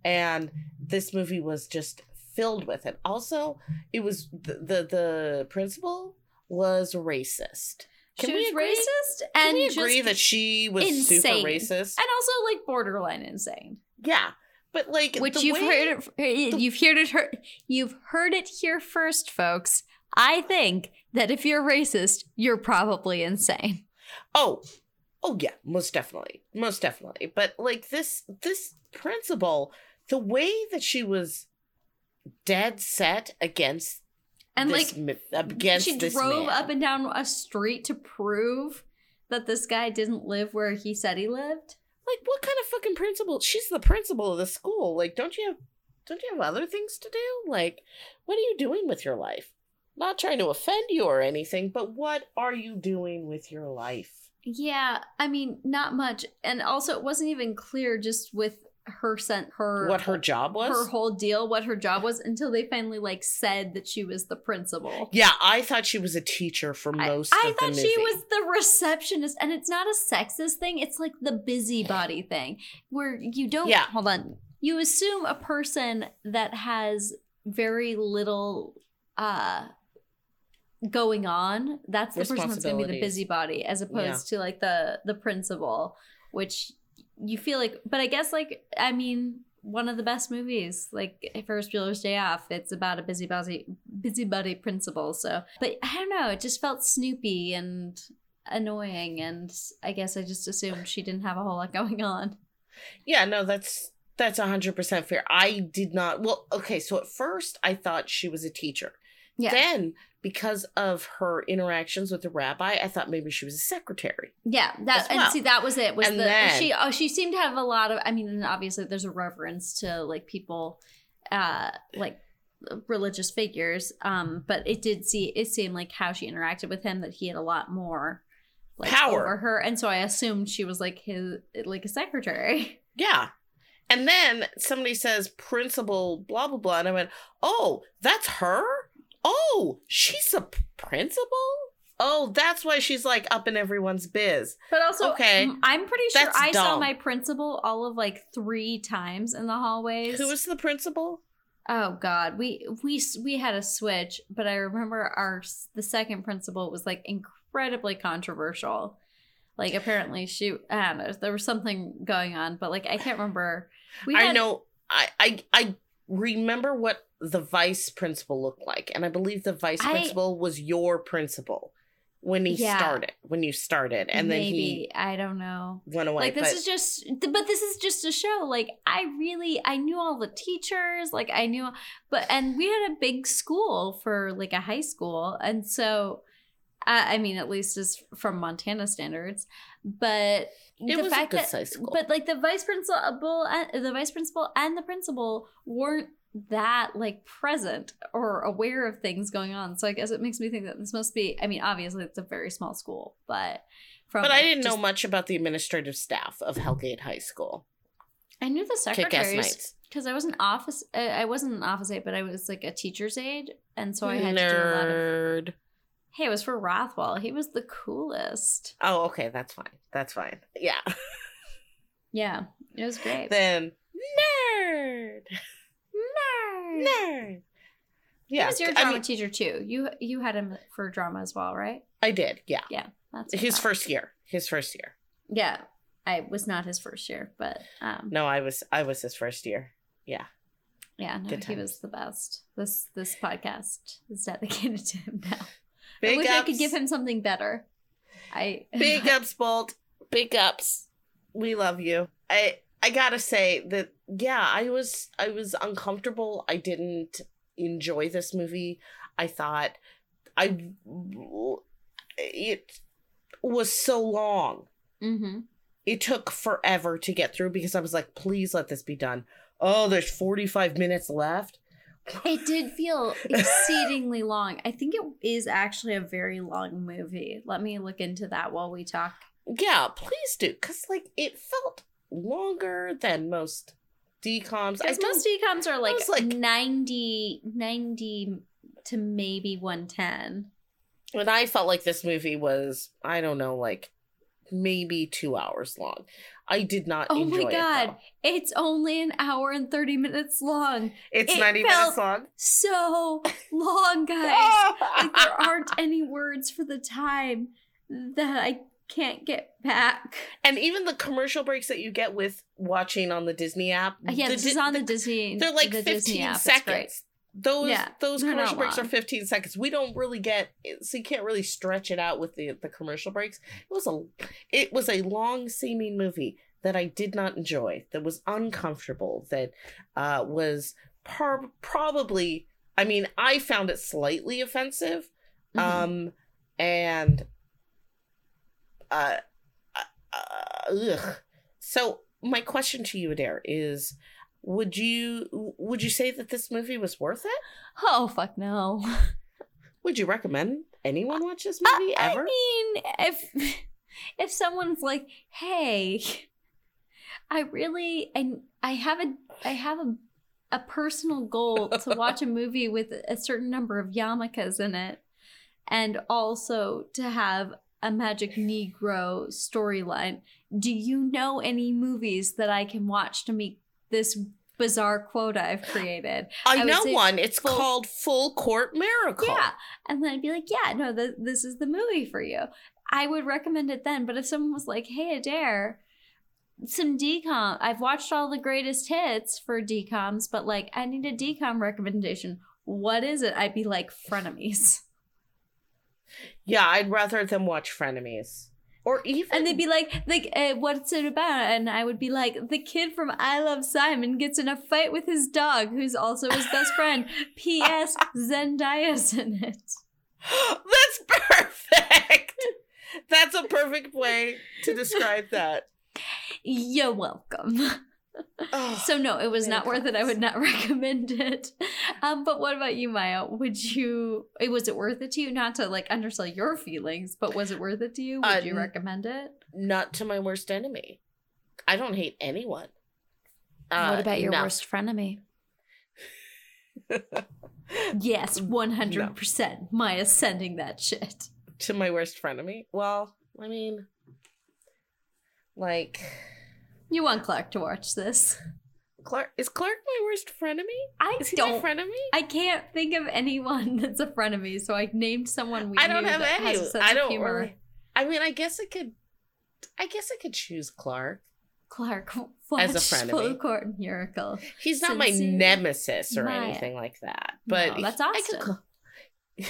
[0.05, 2.03] and this movie was just
[2.41, 3.59] filled with it also
[3.93, 6.17] it was the the, the principal
[6.49, 7.87] was racist
[8.19, 8.75] she Can we was agree?
[8.75, 11.95] racist Can and we just agree that she was super racist?
[11.99, 13.79] and also like borderline insane.
[14.05, 14.31] yeah,
[14.73, 18.49] but like Which the you've heard it, eh, you've heard it heard, you've heard it
[18.61, 19.85] here first, folks.
[20.17, 23.85] I think that if you're racist, you're probably insane.
[24.35, 24.63] Oh,
[25.23, 27.33] oh yeah, most definitely, most definitely.
[27.35, 29.73] But like this, this principal,
[30.09, 31.47] the way that she was
[32.45, 34.03] dead set against
[34.57, 34.95] And like
[35.33, 36.63] against she this drove man.
[36.63, 38.85] up and down a street to prove
[39.29, 41.77] that this guy didn't live where he said he lived.
[42.07, 43.41] like what kind of fucking principal?
[43.41, 44.97] She's the principal of the school.
[44.97, 45.57] Like, don't you have,
[46.07, 47.51] don't you have other things to do?
[47.51, 47.83] Like,
[48.27, 49.53] what are you doing with your life?
[49.97, 54.31] Not trying to offend you or anything, but what are you doing with your life?
[54.43, 56.25] Yeah, I mean, not much.
[56.43, 60.71] And also it wasn't even clear just with her sent her what her job was?
[60.71, 64.27] her whole deal, what her job was until they finally like said that she was
[64.27, 65.09] the principal.
[65.13, 67.95] Yeah, I thought she was a teacher for I- most I, of the thought she
[67.99, 70.79] was the receptionist, and it's not a sexist thing.
[70.79, 72.59] It's like the busybody thing,
[72.91, 73.69] where you don't.
[73.69, 73.85] Yeah.
[73.87, 74.37] Hold on.
[74.61, 77.15] You assume a person that has
[77.47, 78.75] very little
[79.17, 79.67] uh
[80.89, 81.81] going on.
[81.89, 85.15] That's the person that's going to be the busybody, as opposed to like the the
[85.15, 85.97] principal,
[86.33, 86.73] which
[87.25, 87.81] you feel like.
[87.89, 89.41] But I guess like I mean.
[89.63, 93.67] One of the best movies, like Ferris Bueller's Day Off, it's about a busybody,
[94.01, 95.13] busybody principal.
[95.13, 98.01] So, but I don't know, it just felt snoopy and
[98.47, 99.53] annoying, and
[99.83, 102.39] I guess I just assumed she didn't have a whole lot going on.
[103.05, 105.25] Yeah, no, that's that's hundred percent fair.
[105.29, 106.23] I did not.
[106.23, 108.93] Well, okay, so at first I thought she was a teacher.
[109.41, 113.59] Yeah, Then, because of her interactions with the rabbi, I thought maybe she was a
[113.59, 114.33] secretary.
[114.45, 115.97] yeah, that as and see that was it.
[115.97, 116.73] Was And the then- she?
[116.73, 118.01] Oh, she seemed to have a lot of.
[118.05, 120.81] I mean, obviously there's a reverence to like people,
[121.33, 122.21] uh, like
[122.89, 123.93] religious figures.
[124.03, 127.29] Um, but it did see it seemed like how she interacted with him that he
[127.29, 128.23] had a lot more
[128.77, 129.21] like Power.
[129.27, 132.83] over her, and so I assumed she was like his like a secretary.
[132.97, 133.29] Yeah.
[133.89, 137.11] And then somebody says principal blah blah blah, and I went,
[137.43, 138.63] "Oh, that's her.
[139.25, 141.29] Oh, she's a principal.
[142.03, 144.57] Oh, that's why she's like up in everyone's biz.
[144.71, 145.47] But also, Okay.
[145.63, 149.53] I'm pretty sure That's I saw my principal all of like three times in the
[149.53, 150.19] hallways.
[150.19, 151.21] Who was the principal?
[151.69, 155.43] Oh God, we we we had a switch, but I remember our
[155.75, 158.99] the second principal was like incredibly controversial.
[159.59, 163.19] Like apparently she, I don't know, there was something going on, but like I can't
[163.19, 163.69] remember.
[164.07, 164.63] We I know.
[164.89, 165.75] I I I
[166.09, 170.61] remember what the vice principal looked like, and I believe the vice I- principal was
[170.61, 171.73] your principal
[172.23, 172.77] when he Yeah.
[172.79, 173.13] started.
[173.23, 175.81] When you started, and then he I don't know.
[175.87, 176.25] went away.
[176.25, 179.77] like this but- is just but this is just a show like i really i
[179.77, 181.69] knew all the teachers like i knew
[182.11, 186.21] but and we had a big school for like a high school and so
[186.87, 189.47] i, I mean at least as from montana standards
[189.85, 194.11] but it the was a fact that but like the vice principal and the vice
[194.11, 196.09] principal and the principal weren't
[196.49, 200.49] that like present or aware of things going on so i guess it makes me
[200.49, 203.65] think that this must be i mean obviously it's a very small school but
[204.11, 207.65] from but I didn't know much about the administrative staff of Hellgate High School.
[208.43, 210.83] I knew the secretaries because I was an office.
[210.93, 214.17] I wasn't an office aide, but I was like a teacher's aide, and so I
[214.17, 214.93] had to do a lot of.
[214.95, 215.53] Nerd.
[216.13, 217.17] Hey, it was for Rothwell.
[217.17, 218.75] He was the coolest.
[218.81, 219.79] Oh, okay, that's fine.
[219.93, 220.41] That's fine.
[220.59, 220.81] Yeah.
[222.13, 223.31] Yeah, it was great.
[223.31, 223.71] then
[224.67, 225.21] nerd.
[226.71, 226.87] Nerd.
[226.87, 227.41] Nerd.
[228.29, 228.43] Yeah.
[228.43, 229.65] He was your I drama mean, teacher too.
[229.67, 231.83] You you had him for drama as well, right?
[232.03, 232.41] I did.
[232.47, 232.63] Yeah.
[232.71, 234.13] Yeah, that's I His first year.
[234.25, 234.95] His first year.
[235.29, 235.59] Yeah,
[236.07, 238.63] I was not his first year, but um, No, I was.
[238.71, 239.73] I was his first year.
[240.07, 240.25] Yeah.
[240.99, 242.43] yeah, no, he was the best.
[242.57, 245.47] This this podcast is dedicated to him now.
[246.03, 246.39] I wish ups.
[246.39, 247.67] I could give him something better.
[248.33, 249.75] I Big ups, Bolt.
[250.11, 250.87] Big ups.
[251.33, 252.09] We love you.
[252.29, 256.45] I I gotta say that yeah, I was I was uncomfortable.
[256.49, 257.21] I didn't
[257.57, 258.81] enjoy this movie.
[259.19, 259.73] I thought
[260.37, 260.71] I
[262.19, 262.81] it
[263.43, 264.67] was so long.
[265.01, 265.41] hmm
[265.87, 269.25] It took forever to get through because I was like, please let this be done.
[269.61, 271.59] Oh, there's 45 minutes left.
[272.25, 274.61] It did feel exceedingly long.
[274.65, 277.43] I think it is actually a very long movie.
[277.45, 279.15] Let me look into that while we talk.
[279.47, 280.55] Yeah, please do.
[280.55, 283.75] Cause like it felt longer than most
[284.23, 284.79] DComs.
[284.85, 288.35] I Because most decoms are like, like- 90, 90
[288.85, 290.51] to maybe 110.
[291.15, 293.91] and I felt like this movie was, I don't know, like
[294.53, 296.05] maybe two hours long.
[296.49, 297.91] I did not Oh my god.
[297.91, 297.97] though.
[298.25, 300.91] It's only an hour and 30 minutes long.
[301.13, 302.27] It's It 90 felt- minutes long.
[302.37, 304.73] So long, guys.
[304.99, 307.49] like there aren't any words for the time
[307.89, 308.61] that I
[308.95, 310.15] can't get back.
[310.45, 313.97] and even the commercial breaks that you get with watching on the Disney app.
[314.09, 315.37] Uh, Yeah, the this is on the, the- Disney.
[315.39, 316.37] They're like the 15 app.
[316.39, 317.05] Seconds.
[317.33, 319.57] Those Yeah, those commercial breaks are 15 seconds.
[319.57, 320.49] We don't really get
[320.83, 323.39] so you can't really stretch it out with the the commercial breaks.
[323.39, 324.03] It was a
[324.53, 327.85] it was a long seeming movie that I did not enjoy.
[327.93, 329.27] That was uncomfortable.
[329.31, 329.53] That
[329.97, 330.75] uh was
[331.05, 335.09] par- probably I mean, I found it slightly offensive.
[335.55, 335.61] Mhm.
[335.61, 336.13] Um
[336.59, 337.27] and
[338.91, 339.17] uh,
[339.75, 339.81] uh,
[340.13, 341.17] uh ugh.
[341.59, 343.97] So my question to you, Adair, is
[344.43, 345.27] would you
[345.59, 347.41] would you say that this movie was worth it?
[347.83, 348.85] oh, fuck no.
[349.83, 352.21] Would you recommend anyone watch this movie I ever?
[352.21, 353.57] I mean, if
[354.19, 356.03] if someone's like, "Hey,
[357.31, 359.95] I really and I have a I have a
[360.53, 365.01] a personal goal to watch a movie with a certain number of yarmulkes in it,
[365.69, 370.21] and also to have a magic Negro storyline.
[370.57, 374.19] Do you know any movies that I can watch to meet this
[374.59, 377.19] bizarre quota I've created?" I, I know one.
[377.19, 379.29] It's full- called Full Court Miracle.
[379.29, 379.51] Yeah.
[379.89, 382.43] And then I'd be like, yeah, no, th- this is the movie for you.
[382.91, 384.05] I would recommend it then.
[384.07, 385.79] But if someone was like, hey, Adair,
[386.67, 391.17] some DCom, I've watched all the greatest hits for DComs, but like, I need a
[391.17, 392.41] DCom recommendation.
[392.65, 393.33] What is it?
[393.37, 394.81] I'd be like, frenemies.
[396.45, 398.49] Yeah, I'd rather them watch Frenemies.
[398.85, 401.51] Or even And they'd be like, like, uh, what's it about?
[401.51, 404.91] And I would be like, the kid from I Love Simon gets in a fight
[404.91, 407.07] with his dog, who's also his best friend.
[407.37, 407.95] P.S.
[408.17, 409.73] Zendaya's in it.
[410.31, 412.35] That's perfect.
[413.09, 415.69] That's a perfect way to describe that.
[416.43, 417.61] You're welcome.
[418.53, 419.95] Oh, So no, it was not worth it.
[419.95, 421.53] I would not recommend it.
[422.03, 423.25] Um, but what about you, Maya?
[423.27, 424.27] Would you?
[424.41, 425.31] it- Was it worth it to you?
[425.31, 428.21] Not to like undersell your feelings, but was it worth it to you?
[428.21, 429.33] Would Uh, you recommend it?
[429.55, 431.01] not to my worst enemy.
[431.69, 432.69] I don't hate anyone.
[433.71, 434.43] Uh, what about your no.
[434.43, 435.19] worst frenemy?
[438.01, 439.73] Yes, one hundred percent.
[439.73, 441.29] Maya's sending that shit.
[441.61, 442.67] to my worst frenemy?
[442.73, 443.87] Well, I mean,
[445.57, 446.01] like
[446.91, 448.39] You want Clark to watch this?
[449.05, 450.63] Clark is Clark my worst frenemy?
[451.01, 451.63] I Is he don't.
[451.63, 451.89] my frenemy?
[452.13, 456.05] I can't think of anyone that's a frenemy, so I named someone we I don't
[456.05, 456.45] have any.
[456.47, 457.11] has a sense I don't.
[457.11, 457.51] humor.
[457.97, 458.93] I mean, I guess I could.
[459.79, 461.23] I guess I could choose Clark.
[461.71, 462.13] Clark,
[462.59, 463.11] As a frenemy.
[463.11, 464.39] Full Court Miracle.
[464.61, 466.43] He's not my nemesis or Maya.
[466.43, 467.35] anything like that.
[467.47, 468.41] But No, that's Austin.
[468.41, 468.63] call-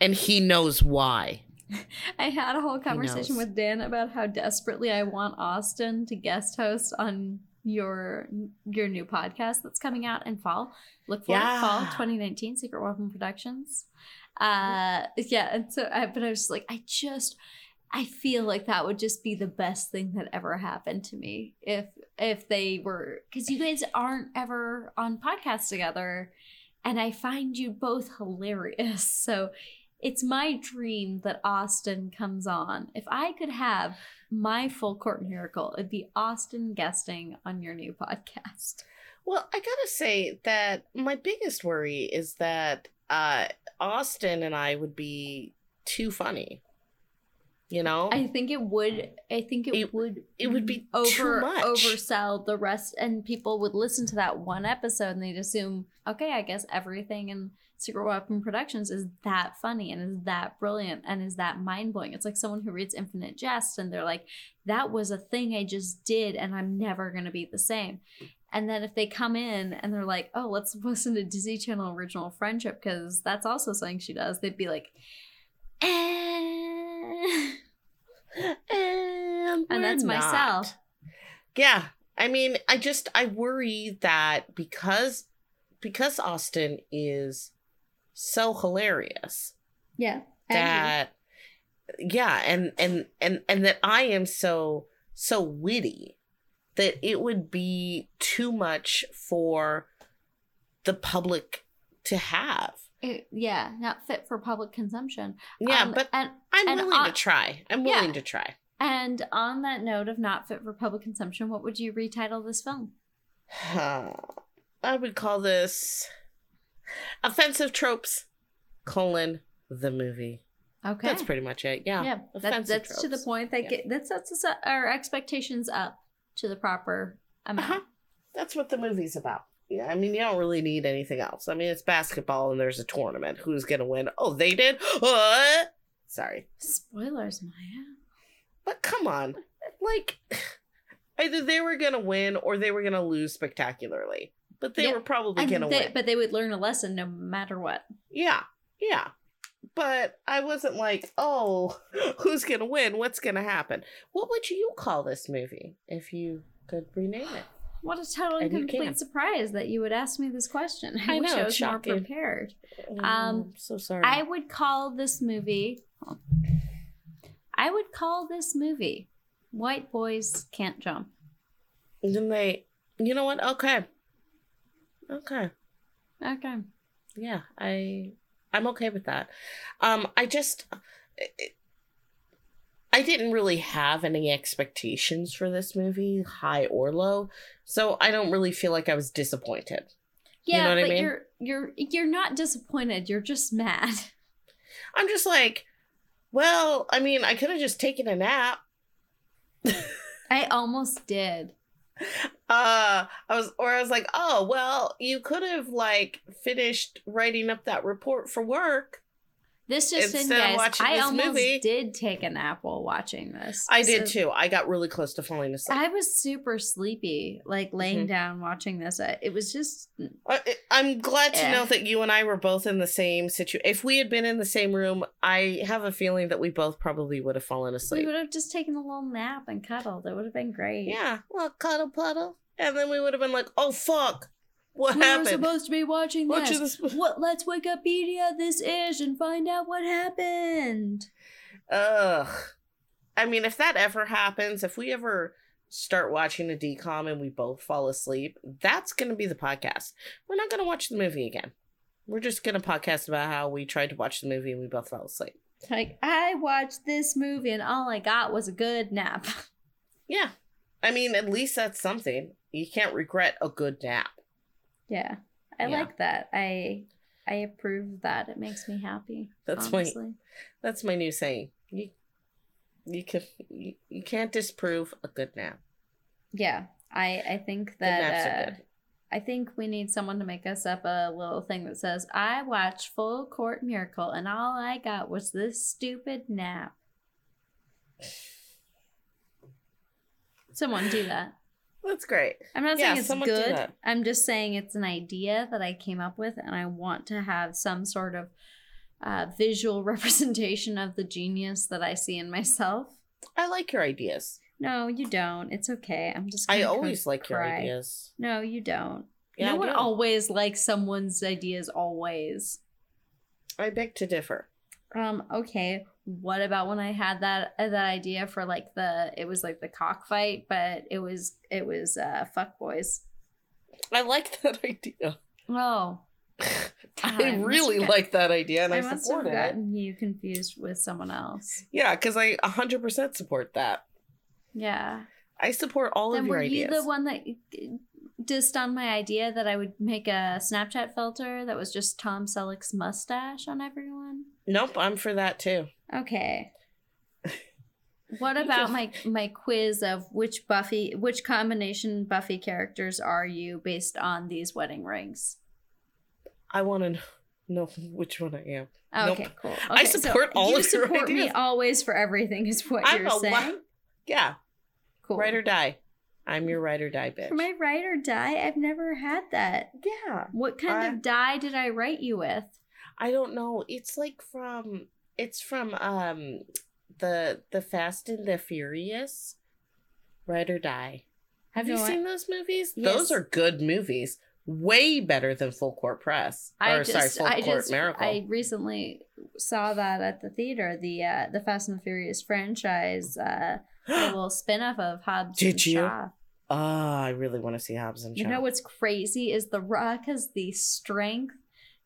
[0.00, 1.42] and he knows why.
[2.18, 6.56] I had a whole conversation with Dan about how desperately I want Austin to guest
[6.56, 8.28] host on your
[8.64, 10.72] your new podcast that's coming out in fall.
[11.08, 13.86] Look for it fall 2019 Secret Weapon Productions.
[14.40, 17.36] Uh yeah, and so I, but I was like I just
[17.92, 21.54] I feel like that would just be the best thing that ever happened to me
[21.62, 21.86] if
[22.18, 26.32] if they were cuz you guys aren't ever on podcasts together
[26.84, 29.04] and I find you both hilarious.
[29.28, 29.50] So
[30.00, 32.88] it's my dream that Austin comes on.
[32.94, 33.96] If I could have
[34.30, 38.84] my full court miracle, it'd be Austin guesting on your new podcast.
[39.24, 43.48] Well, I gotta say that my biggest worry is that uh,
[43.80, 46.62] Austin and I would be too funny.
[47.70, 49.10] You know, I think it would.
[49.30, 50.22] I think it, It- would.
[50.38, 51.64] it would be too over much.
[51.64, 56.32] oversell the rest, and people would listen to that one episode and they'd assume, okay,
[56.32, 61.22] I guess everything in Secret Weapon Productions is that funny and is that brilliant and
[61.22, 62.14] is that mind blowing.
[62.14, 64.24] It's like someone who reads Infinite Jest and they're like,
[64.64, 68.00] that was a thing I just did, and I'm never gonna be the same.
[68.50, 71.92] And then if they come in and they're like, oh, let's listen to Disney Channel
[71.94, 74.86] Original Friendship because that's also something she does, they'd be like,
[75.82, 77.52] eh.
[78.70, 80.74] and, And that's we're myself.
[81.56, 81.86] Yeah,
[82.16, 85.24] I mean, I just I worry that because
[85.80, 87.52] because Austin is
[88.12, 89.54] so hilarious
[89.96, 90.20] Yeah.
[90.50, 91.14] that
[91.98, 96.16] yeah, and and and and that I am so so witty
[96.76, 99.88] that it would be too much for
[100.84, 101.64] the public
[102.04, 102.74] to have.
[103.00, 105.36] It, yeah, not fit for public consumption.
[105.60, 107.64] Yeah, Um, but and I'm and willing I- to try.
[107.70, 107.96] I'm Yeah.
[108.00, 108.56] willing to try.
[108.80, 112.60] And on that note of not fit for public consumption, what would you retitle this
[112.62, 112.92] film?
[113.74, 116.08] I would call this
[117.24, 118.26] offensive tropes
[118.84, 120.42] colon the movie.
[120.86, 121.08] Okay.
[121.08, 121.82] That's pretty much it.
[121.84, 122.02] Yeah.
[122.04, 123.68] yeah, that, Offensive that's to the point that Yeah.
[123.68, 125.98] get, that sets us up, our expectations up
[126.36, 127.70] to the proper amount.
[127.70, 127.80] Uh-huh.
[128.34, 129.42] That's what the movie's about.
[129.68, 131.46] Yeah, I mean, you don't really need anything else.
[131.48, 133.38] I mean, it's basketball and there's a tournament.
[133.38, 134.08] Who's gonna win?
[134.16, 134.78] Oh, they did.
[135.00, 135.74] What?
[136.06, 137.84] Sorry, Spoilers, Maya.
[138.64, 139.34] but come on,
[139.80, 140.18] like
[141.20, 144.32] either they were gonna win or they were gonna lose spectacularly.
[144.60, 145.90] But they Yeah, were probably gonna win.
[145.94, 147.84] But they would learn a lesson no matter what.
[148.10, 148.42] Yeah,
[148.80, 149.08] yeah.
[149.74, 151.78] But I wasn't like, oh,
[152.20, 152.96] who's gonna win?
[152.96, 153.84] What's gonna happen?
[154.12, 157.44] What would you call this movie if you could rename it?
[157.82, 161.00] What a total and complete surprise that you would ask me this question.
[161.08, 162.04] I, I wish know, I was more shocking.
[162.04, 162.54] prepared.
[162.92, 164.02] Mm, Um, so sorry.
[164.04, 165.84] I would call this movie.
[167.54, 169.08] I would call this movie
[169.50, 171.08] "White Boys Can't Jump."
[172.02, 172.66] then they,
[172.98, 173.42] you know what?
[173.42, 173.84] Okay,
[175.10, 175.50] okay.
[176.24, 176.56] Okay.
[177.16, 178.10] yeah i
[178.52, 179.28] i'm okay with that
[179.80, 180.66] um i just
[182.98, 187.28] i didn't really have any expectations for this movie high or low
[187.64, 189.84] so i don't really feel like i was disappointed
[190.44, 191.02] Yeah, you know what I mean.
[191.02, 193.08] You're you're you're not disappointed.
[193.08, 193.94] You're just mad.
[194.96, 195.64] i'm just like
[196.32, 198.58] well i mean i could have just taken a nap
[200.30, 201.52] I almost did.
[202.48, 207.50] uh i was or i was like oh well you could have like finished writing
[207.50, 209.02] up that report for work
[209.68, 210.80] This just in, Instead of guys.
[210.80, 213.66] I almost movie- did take a nap while watching this.
[213.68, 217.70] i did too i got really close to falling asleep I was super sleepy, like
[217.72, 218.08] laying Mhm.
[218.08, 218.98] down watching this.
[219.22, 219.90] It was just
[220.26, 220.40] I,
[220.70, 221.52] I'm glad to Eh.
[221.52, 223.60] know that you and I were both in the same situation.
[223.64, 226.78] If we had been in the same room, I have a feeling that we both
[226.78, 228.00] probably would have fallen asleep.
[228.02, 230.06] we would have just taken a little nap and cuddled.
[230.06, 230.86] It would have been great.
[230.88, 234.30] Yeah, well, cuddle puddle, and then we would have been like, "Oh fuck,
[234.72, 236.38] what we were happened?" supposed to be watching this.
[236.40, 237.20] Watching this- What?
[237.20, 241.06] Let's Wikipedia this ish and find out what happened.
[241.70, 242.28] Ugh.
[243.16, 245.34] I mean, if that ever happens, if we ever
[245.68, 249.92] start watching a DCom and we both fall asleep, that's going to be the podcast.
[250.28, 251.52] We're not going to watch the movie again.
[252.06, 254.66] We're just going to podcast about how we tried to watch the movie and we
[254.66, 255.34] both fell asleep.
[255.68, 259.26] Like I watched this movie and all I got was a good nap.
[260.10, 260.30] Yeah.
[260.82, 262.30] I mean, at least that's something.
[262.50, 264.08] You can't regret a good nap.
[264.88, 265.16] Yeah,
[265.58, 265.78] I Yeah.
[265.80, 266.28] like that.
[266.32, 266.84] I
[267.26, 268.28] I approve that.
[268.28, 269.28] It makes me happy.
[269.44, 269.84] That's my-
[270.62, 271.50] That's my new saying.
[271.70, 271.90] You
[272.86, 275.60] you can you, you can't disprove a good nap.
[276.32, 278.54] Yeah, I I think that uh.
[279.10, 282.42] I think we need someone to make us up a little thing that says I
[282.42, 286.74] watched Full Court Miracle and all I got was this stupid nap.
[290.52, 291.34] Someone do that.
[291.88, 292.36] That's great.
[292.54, 293.72] I'm not Yeah, saying it's good.
[293.82, 297.22] I'm just saying it's an idea that I came up with, and I want to
[297.22, 298.28] have some sort of
[299.02, 302.88] uh, visual representation of the genius that I see in myself.
[303.36, 304.38] I like your ideas.
[304.60, 305.50] No, you don't.
[305.52, 306.12] It's okay.
[306.14, 306.50] I'm just.
[306.50, 308.12] I always like your ideas.
[308.18, 309.06] No, you don't.
[309.36, 309.74] Yeah, no I one do.
[309.74, 311.68] always likes someone's ideas.
[311.68, 312.58] Always.
[313.58, 314.48] I beg to differ.
[314.94, 315.22] Um.
[315.32, 315.84] Okay.
[316.04, 319.60] What about when I had that uh, that idea for like the it was like
[319.60, 323.02] the cockfight, but it was it was uh fuck boys.
[323.92, 325.18] I like that idea.
[325.50, 326.00] Oh,
[327.02, 329.32] I really have- like that idea and I, I support it.
[329.32, 331.64] gotten you confused with someone else.
[331.72, 333.84] Yeah, because I 100% support that.
[334.54, 335.02] Yeah.
[335.40, 336.68] I support all then of your ideas.
[336.70, 337.20] were you the one that
[338.22, 342.26] dissed on my idea that I would make a Snapchat filter that was just Tom
[342.26, 344.24] Selleck's mustache on everyone?
[344.48, 345.68] Nope, I'm for that too.
[345.94, 346.52] Okay.
[348.20, 353.98] What about my my quiz of which Buffy which combination Buffy characters are you based
[353.98, 355.36] on these wedding rings?
[356.50, 357.00] I want to
[357.48, 358.68] know which one I am.
[359.12, 359.32] Okay, Nope.
[359.42, 359.54] cool.
[359.68, 362.84] I Okay, so support all you of your support me always for everything is what
[362.86, 363.32] I'm you're saying.
[363.32, 363.52] wa-
[364.06, 364.34] Yeah,
[365.02, 365.18] cool.
[365.18, 365.76] ride or die.
[366.26, 367.28] I'm your ride or die bitch.
[367.28, 369.72] For my ride or die, I've never had that.
[369.84, 372.44] yeah, What kind I- of die did I write you with?
[372.98, 373.64] I don't know.
[373.68, 374.86] It's like from
[375.16, 376.40] it's from um
[376.98, 379.36] the the Fast and the Furious,
[380.26, 381.04] Ride or Die.
[381.52, 382.72] Have you I- seen those movies?
[382.76, 382.94] Yes.
[382.94, 384.18] Those are good movies.
[384.46, 386.52] Way better than Full Court Press.
[386.58, 388.06] I or sorry, Full I Court just, Miracle.
[388.06, 389.02] I recently
[389.36, 390.78] saw that at the theater.
[390.80, 395.50] The uh, the Fast and the Furious franchise, uh, a little spin-off of Hobbs Did
[395.54, 395.72] and you?
[395.80, 396.08] Shaw.
[396.48, 398.22] Ah, I really want to see Hobbs and Shaw.
[398.24, 401.34] You know what's crazy is The Rock has the strength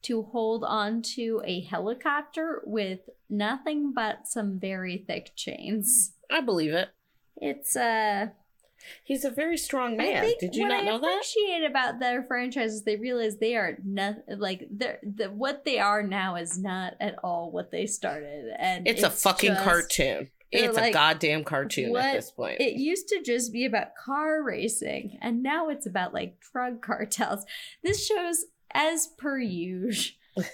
[0.02, 3.00] to hold on to a helicopter with
[3.30, 6.12] nothing but some very thick chains.
[6.30, 6.88] I believe it.
[7.36, 8.28] It's uh
[9.04, 10.32] He's a very strong man.
[10.40, 11.06] Did you not I know that?
[11.06, 15.78] appreciate about their franchise is they realize they are not like they're the what they
[15.78, 20.30] are now is not at all what they started, and It's, a fucking just- cartoon.
[20.54, 22.60] It's a goddamn cartoon what at this point.
[22.60, 27.46] It used to just be about car racing, and now it's about like drug cartels.
[27.82, 28.44] This shows,
[28.74, 30.14] as per usual,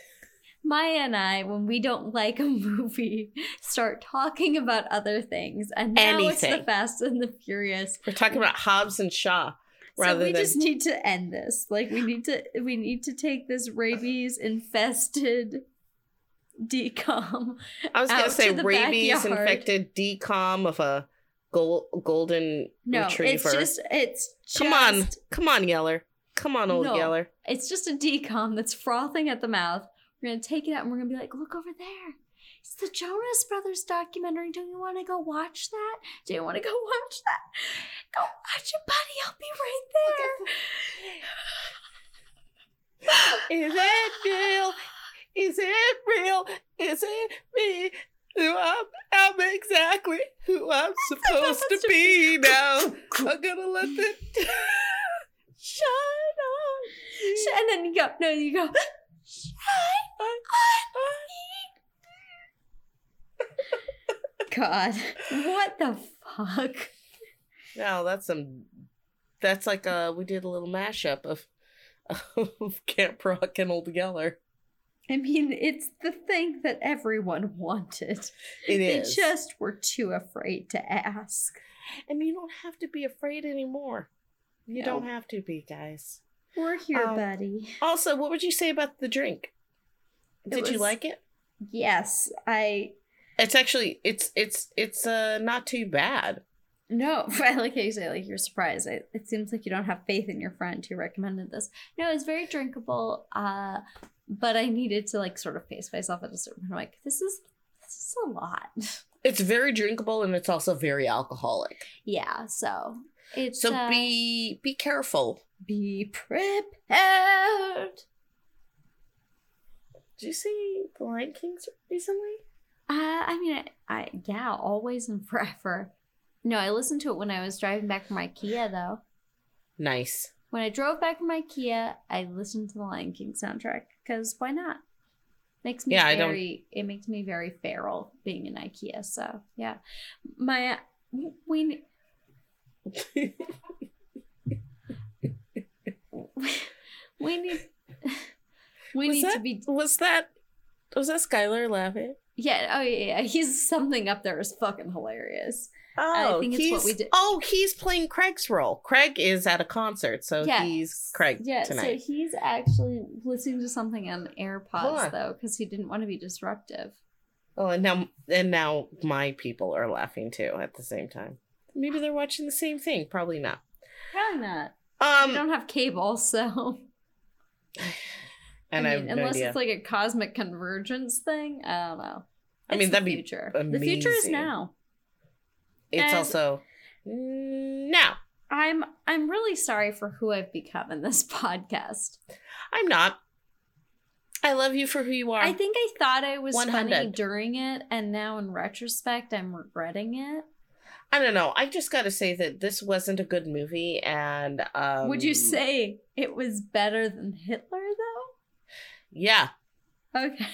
[0.65, 5.95] Maya and I, when we don't like a movie, start talking about other things, and
[5.95, 7.99] now it's the Fast and the Furious.
[8.07, 9.55] We're talking about Hobbs and Shaw
[9.97, 11.67] Rather So we than just need to end this.
[11.71, 15.63] Like we need to, we need to take this rabies infested
[16.65, 17.57] DCom.
[17.95, 19.41] I was gonna say to rabies backyard.
[19.41, 21.09] infected DCom of a
[21.53, 23.49] gold, golden No, retriever.
[23.49, 26.05] it's just, it's just, Come on, come on, Yeller.
[26.39, 26.95] Come on, old No.
[26.95, 27.31] Yeller.
[27.47, 29.87] It's just a DCom that's frothing at the mouth.
[30.23, 32.15] We're gonna take it out and we're gonna be like, look over there.
[32.61, 34.53] It's the Jonas Brothers documentary.
[34.53, 35.97] Don't you want to go watch that?
[36.27, 37.41] Do you want to go watch that?
[38.15, 39.19] Go watch it, buddy.
[39.27, 39.87] I'll be right
[43.51, 43.67] there.
[43.67, 44.73] Is it real?
[45.35, 46.47] Is it real?
[46.79, 47.91] Is it me?
[48.37, 52.81] Who I'm, I'm exactly who I'm supposed to be now.
[53.19, 54.15] I'm gonna let the
[55.69, 57.61] shine on.
[57.61, 58.69] And then you go, no, you go.
[64.55, 64.95] God,
[65.31, 65.99] what the
[66.37, 66.91] fuck?
[67.77, 68.65] No, that's some.
[69.41, 71.47] That's like uh, we did a little mashup of
[72.59, 74.39] of Camp Rock and Old Yeller.
[75.11, 78.19] I mean, it's the thing that everyone wanted.
[78.67, 81.59] It They is, just were too afraid to ask.
[82.09, 84.11] and you don't have to be afraid anymore.
[84.69, 84.87] You No.
[85.01, 86.21] don't have to be, guys.
[86.57, 87.69] We're here, Um, buddy.
[87.81, 89.53] Also, what would you say about the drink?
[90.45, 91.23] It Did you like it?
[91.71, 92.93] Yes, I
[93.39, 96.43] It's actually it's it's it's uh not too bad.
[96.91, 97.27] no.
[97.43, 98.87] I like how you say like you're surprised.
[98.87, 101.71] It, it seems like you don't have faith in your friend who recommended this.
[101.99, 103.27] No, it's very drinkable.
[103.35, 103.79] Uh,
[104.29, 106.73] but I needed to like sort of pace myself at a certain point.
[106.73, 107.41] I'm like, this is
[107.83, 108.71] this is a lot.
[109.25, 111.85] It's very drinkable and it's also very alcoholic.
[112.05, 112.47] yeah.
[112.47, 112.99] So
[113.37, 115.41] it's So uh, be be careful.
[115.65, 118.03] be prepared.
[120.19, 121.57] Did you see The Lion King
[121.91, 122.37] recently?
[122.91, 122.95] Uh,
[123.27, 123.57] I mean,
[123.89, 125.93] I, I yeah, always and forever.
[126.45, 129.01] No, I listened to it when I was driving back from IKEA though.
[129.79, 130.33] Nice.
[130.51, 134.51] When I drove back from IKEA, I listened to the Lion King soundtrack because why
[134.51, 134.79] not?
[135.65, 136.65] Makes me Yeah, I don't- very.
[136.73, 139.05] It makes me very feral being in IKEA.
[139.05, 139.77] So yeah,
[140.37, 140.79] my
[141.47, 141.85] we
[147.21, 147.61] we need
[148.95, 150.31] we Was need to be Was that
[150.97, 152.15] was that Skylar laughing?
[152.37, 155.69] yeah oh yeah, yeah he's something up there is fucking hilarious.
[156.01, 158.77] Oh, think it's he's, what we did- Oh, he's playing Craig's role.
[158.85, 160.63] Craig is at a concert, so Yeah.
[160.63, 162.01] he's Craig Yeah, tonight.
[162.01, 165.09] so he's actually listening to something on AirPods Huh.
[165.09, 166.93] though, because he didn't want to be disruptive.
[167.57, 171.39] oh, and now and now my people are laughing too at the same time.
[171.79, 173.07] Maybe they're watching the same thing.
[173.09, 173.61] Probably not.
[174.13, 174.75] Probably not.
[175.01, 176.81] Um, we don't have cable, so
[178.73, 179.47] and I, I mean, no unless idea.
[179.49, 182.25] it's like a cosmic convergence thing, I don't know.
[182.69, 183.53] I mean, that'd be the future.
[183.55, 184.73] The future is now.
[185.93, 186.63] it's and- also
[187.05, 188.17] now.
[188.51, 192.19] I'm I'm really sorry for who I've become in this podcast.
[192.73, 193.21] I'm not.
[194.43, 195.43] I love you for who you are.
[195.43, 200.15] I think I thought I was funny during it, and now in retrospect, I'm regretting
[200.15, 200.45] it.
[201.13, 201.53] I don't know.
[201.57, 205.35] I just got to say that this wasn't a good movie, and um, Would you
[205.35, 208.35] say it was better than Hitler, though?
[209.11, 209.49] Yeah,
[210.17, 210.47] Okay.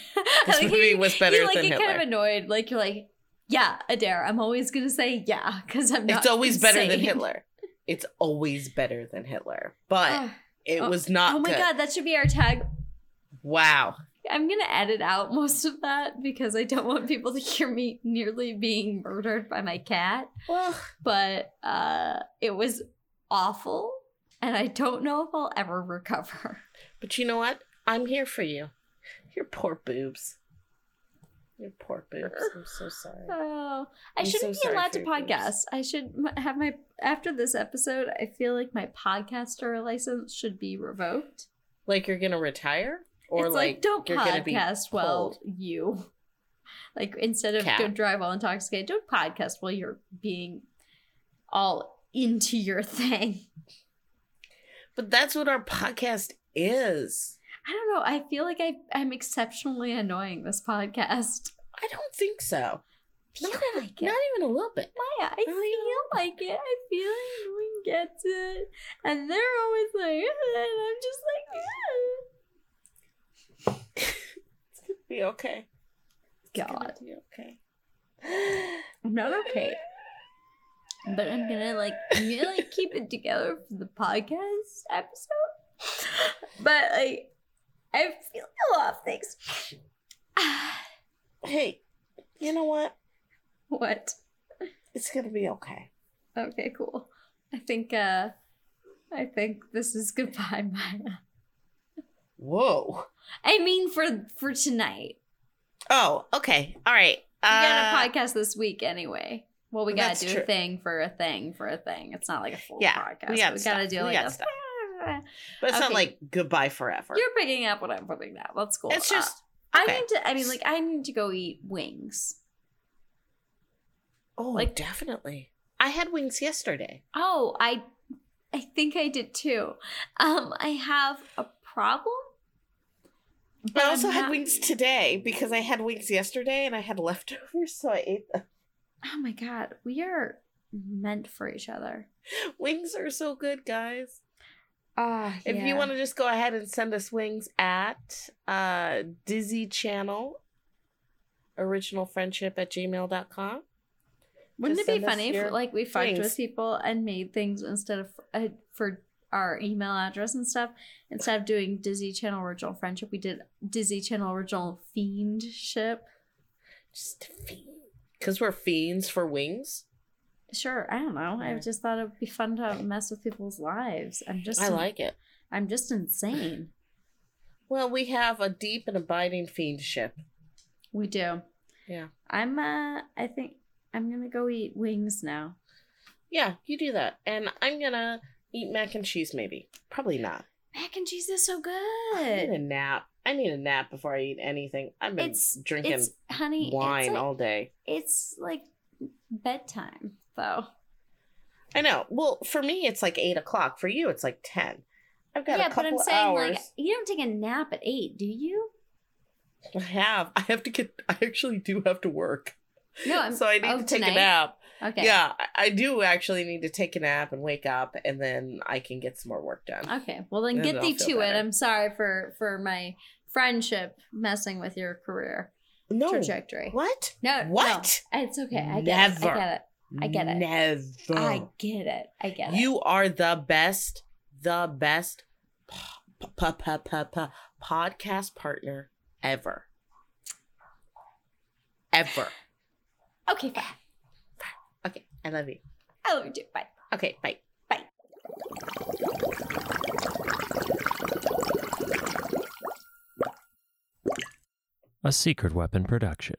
[0.46, 1.86] this Like, movie you- was better you like than get Hitler.
[1.86, 2.48] kind of annoyed.
[2.48, 3.08] Like you're like,
[3.48, 4.24] yeah, Adair.
[4.24, 6.18] I'm always gonna say yeah because I'm not.
[6.18, 7.00] it's always better than.
[7.00, 7.44] Hitler.
[7.86, 10.30] It's always better than Hitler, but Oh,
[10.64, 11.34] it oh, was not.
[11.34, 11.58] oh my good.
[11.58, 12.62] god, that should be our tag.
[13.42, 13.96] Wow.
[14.30, 18.00] I'm gonna edit out most of that because I don't want people to hear me
[18.04, 20.28] nearly being murdered by my cat.
[20.48, 22.82] Well, But uh, it was
[23.30, 23.92] awful,
[24.40, 26.60] and I don't know if I'll ever recover.
[27.00, 27.60] but you know what?
[27.86, 28.70] I'm here for you.
[29.36, 30.36] Your poor boobs.
[31.58, 32.34] Your poor boobs.
[32.54, 33.26] I'm so sorry.
[33.30, 35.30] Oh, I I'm shouldn't be sorry allowed to your boobs.
[35.30, 35.54] podcast.
[35.72, 38.08] I should have my after this episode.
[38.18, 41.46] I feel like my podcaster license should be revoked.
[41.86, 46.04] Like you're gonna retire, or it's like, like, don't you're podcast while you
[46.96, 47.78] like instead of Cat.
[47.78, 48.86] don't drive while intoxicated.
[48.86, 50.62] Don't podcast while you're being
[51.50, 53.40] all into your thing.
[54.96, 57.38] But that's what our podcast is.
[57.66, 58.02] I don't know.
[58.04, 61.50] I feel like I I'm exceptionally annoying this podcast.
[61.76, 62.82] I don't think so.
[63.34, 64.04] feel Not, like it.
[64.06, 64.92] not even a little bit.
[64.94, 66.58] Maya, I Not feel like it.
[66.60, 68.70] I feel like no one gets it.
[69.04, 71.62] And they're always like, "Eh," and I'm just like,
[75.08, 75.66] be okay.
[76.42, 77.58] It's gonna God, be okay.
[79.04, 79.74] I'm not okay.
[81.16, 85.28] But I'm gonna like, I'm gonna like keep it together for the podcast episode.
[86.60, 87.32] But like,
[87.92, 89.36] I feel a lot of things.
[91.46, 91.82] Hey,
[92.40, 92.96] you know what?
[93.68, 94.14] what?
[94.94, 95.90] It's gonna be okay.
[96.36, 97.08] Okay, cool.
[97.52, 98.30] I think, uh,
[99.12, 101.18] I think this is goodbye, Maya.
[102.38, 103.06] Whoa.
[103.44, 105.16] I mean, for for tonight.
[105.90, 106.76] Oh, okay.
[106.86, 107.18] All right.
[107.42, 109.44] We got Uh, a podcast this week anyway.
[109.70, 110.42] Well, we gotta That's do true.
[110.42, 112.12] a thing for a thing for a thing.
[112.14, 113.30] It's not like a full Yeah, podcast.
[113.30, 114.48] we got we gotta do We like got a stuff.
[115.60, 117.14] But it's not like goodbye forever.
[117.16, 118.46] You're picking up what I'm putting down.
[118.56, 118.90] That's cool.
[118.92, 119.42] It's Uh, just
[119.74, 120.26] I need to.
[120.28, 122.36] I mean, like, I need to go eat wings.
[124.38, 125.50] oh, like- definitely.
[125.80, 127.02] I had wings yesterday.
[127.14, 127.82] Oh, I,
[128.52, 129.74] I think I did too.
[130.18, 132.14] Um, I have a problem.
[133.72, 136.98] But I also had not- wings today because I had wings yesterday and I had
[136.98, 138.42] leftovers, so I ate them.
[139.06, 140.38] Oh my god, we are
[140.72, 142.08] meant for each other.
[142.58, 144.20] Wings are so good, guys.
[144.96, 149.66] Ah, If you want to just go ahead and send us wings at uh Disney
[149.66, 150.40] Channel
[151.58, 153.62] original friendship at gmail.com.
[154.58, 157.98] Wouldn't Just it be funny if like we fucked with people and made things instead
[157.98, 159.02] of uh, for
[159.34, 160.70] our email address and stuff
[161.10, 165.98] instead of doing Disney Channel original friendship, we did Disney Channel original fiendship.
[166.94, 167.66] Just fiend.
[168.18, 169.84] because we're fiends for wings.
[170.52, 171.40] Sure, I don't know.
[171.42, 174.22] I just thought it would be fun to mess with people's lives.
[174.28, 175.16] I'm just I like it.
[175.50, 176.68] I'm just insane.
[177.68, 180.12] Well, we have a deep and abiding fiendship.
[180.92, 181.42] We do.
[181.88, 182.06] Yeah.
[182.30, 183.54] I'm uh I think
[183.92, 185.56] I'm gonna go eat wings now.
[186.30, 187.18] Yeah, you do that.
[187.26, 188.20] And I'm gonna
[188.54, 189.68] eat mac and cheese maybe.
[189.90, 190.44] Probably not.
[190.74, 191.72] Mac and cheese is so good.
[192.16, 193.06] I need a nap.
[193.26, 194.92] I need a nap before I eat anything.
[195.00, 196.70] I've been It's drinking It's honey.
[196.72, 197.72] wine like, all day.
[197.86, 198.62] It's like
[199.30, 200.64] bedtime though.
[201.74, 202.06] I know.
[202.08, 203.78] Well, for me, it's like eight o'clock.
[203.78, 204.82] For you, it's like ten.
[205.34, 206.50] I've got yeah, but I'm saying hours.
[206.50, 208.70] like you don't take a nap at eight, do you?
[209.74, 210.30] I have.
[210.36, 211.00] I have to get.
[211.08, 212.56] I actually do have to work,
[213.06, 214.12] No, I'm so I need oh, to take tonight?
[214.12, 214.58] a nap.
[214.84, 215.04] Okay.
[215.04, 218.80] Yeah, I- do actually need to take a nap and wake up, and then I
[218.80, 220.02] can get some more work done.
[220.02, 220.26] Okay.
[220.30, 221.34] Well then Then get thee to it.
[221.34, 222.96] I'm sorry for for my
[223.30, 225.52] friendship messing with your career
[225.90, 226.10] no.
[226.10, 226.70] trajectory.
[226.70, 227.14] What?
[227.22, 228.02] No, What?
[228.12, 228.58] No, it's okay.
[228.58, 229.22] I get it.
[229.22, 229.62] I get it.
[230.02, 230.34] I get it.
[230.36, 231.18] Never.
[231.18, 232.06] I get it.
[232.20, 232.60] I get it.
[232.60, 234.02] You are the best,
[234.42, 235.24] the best
[235.68, 235.76] p-
[236.38, 237.20] p- p-
[237.62, 238.90] podcast partner
[239.22, 239.66] ever.
[241.92, 242.28] Ever.
[243.30, 243.64] Okay, fine.
[244.86, 245.58] Okay, I love you.
[246.06, 246.42] I love you too.
[246.52, 246.66] Bye.
[246.92, 247.38] Okay, bye.
[247.70, 247.80] Bye.
[255.02, 256.36] A Secret Weapon production.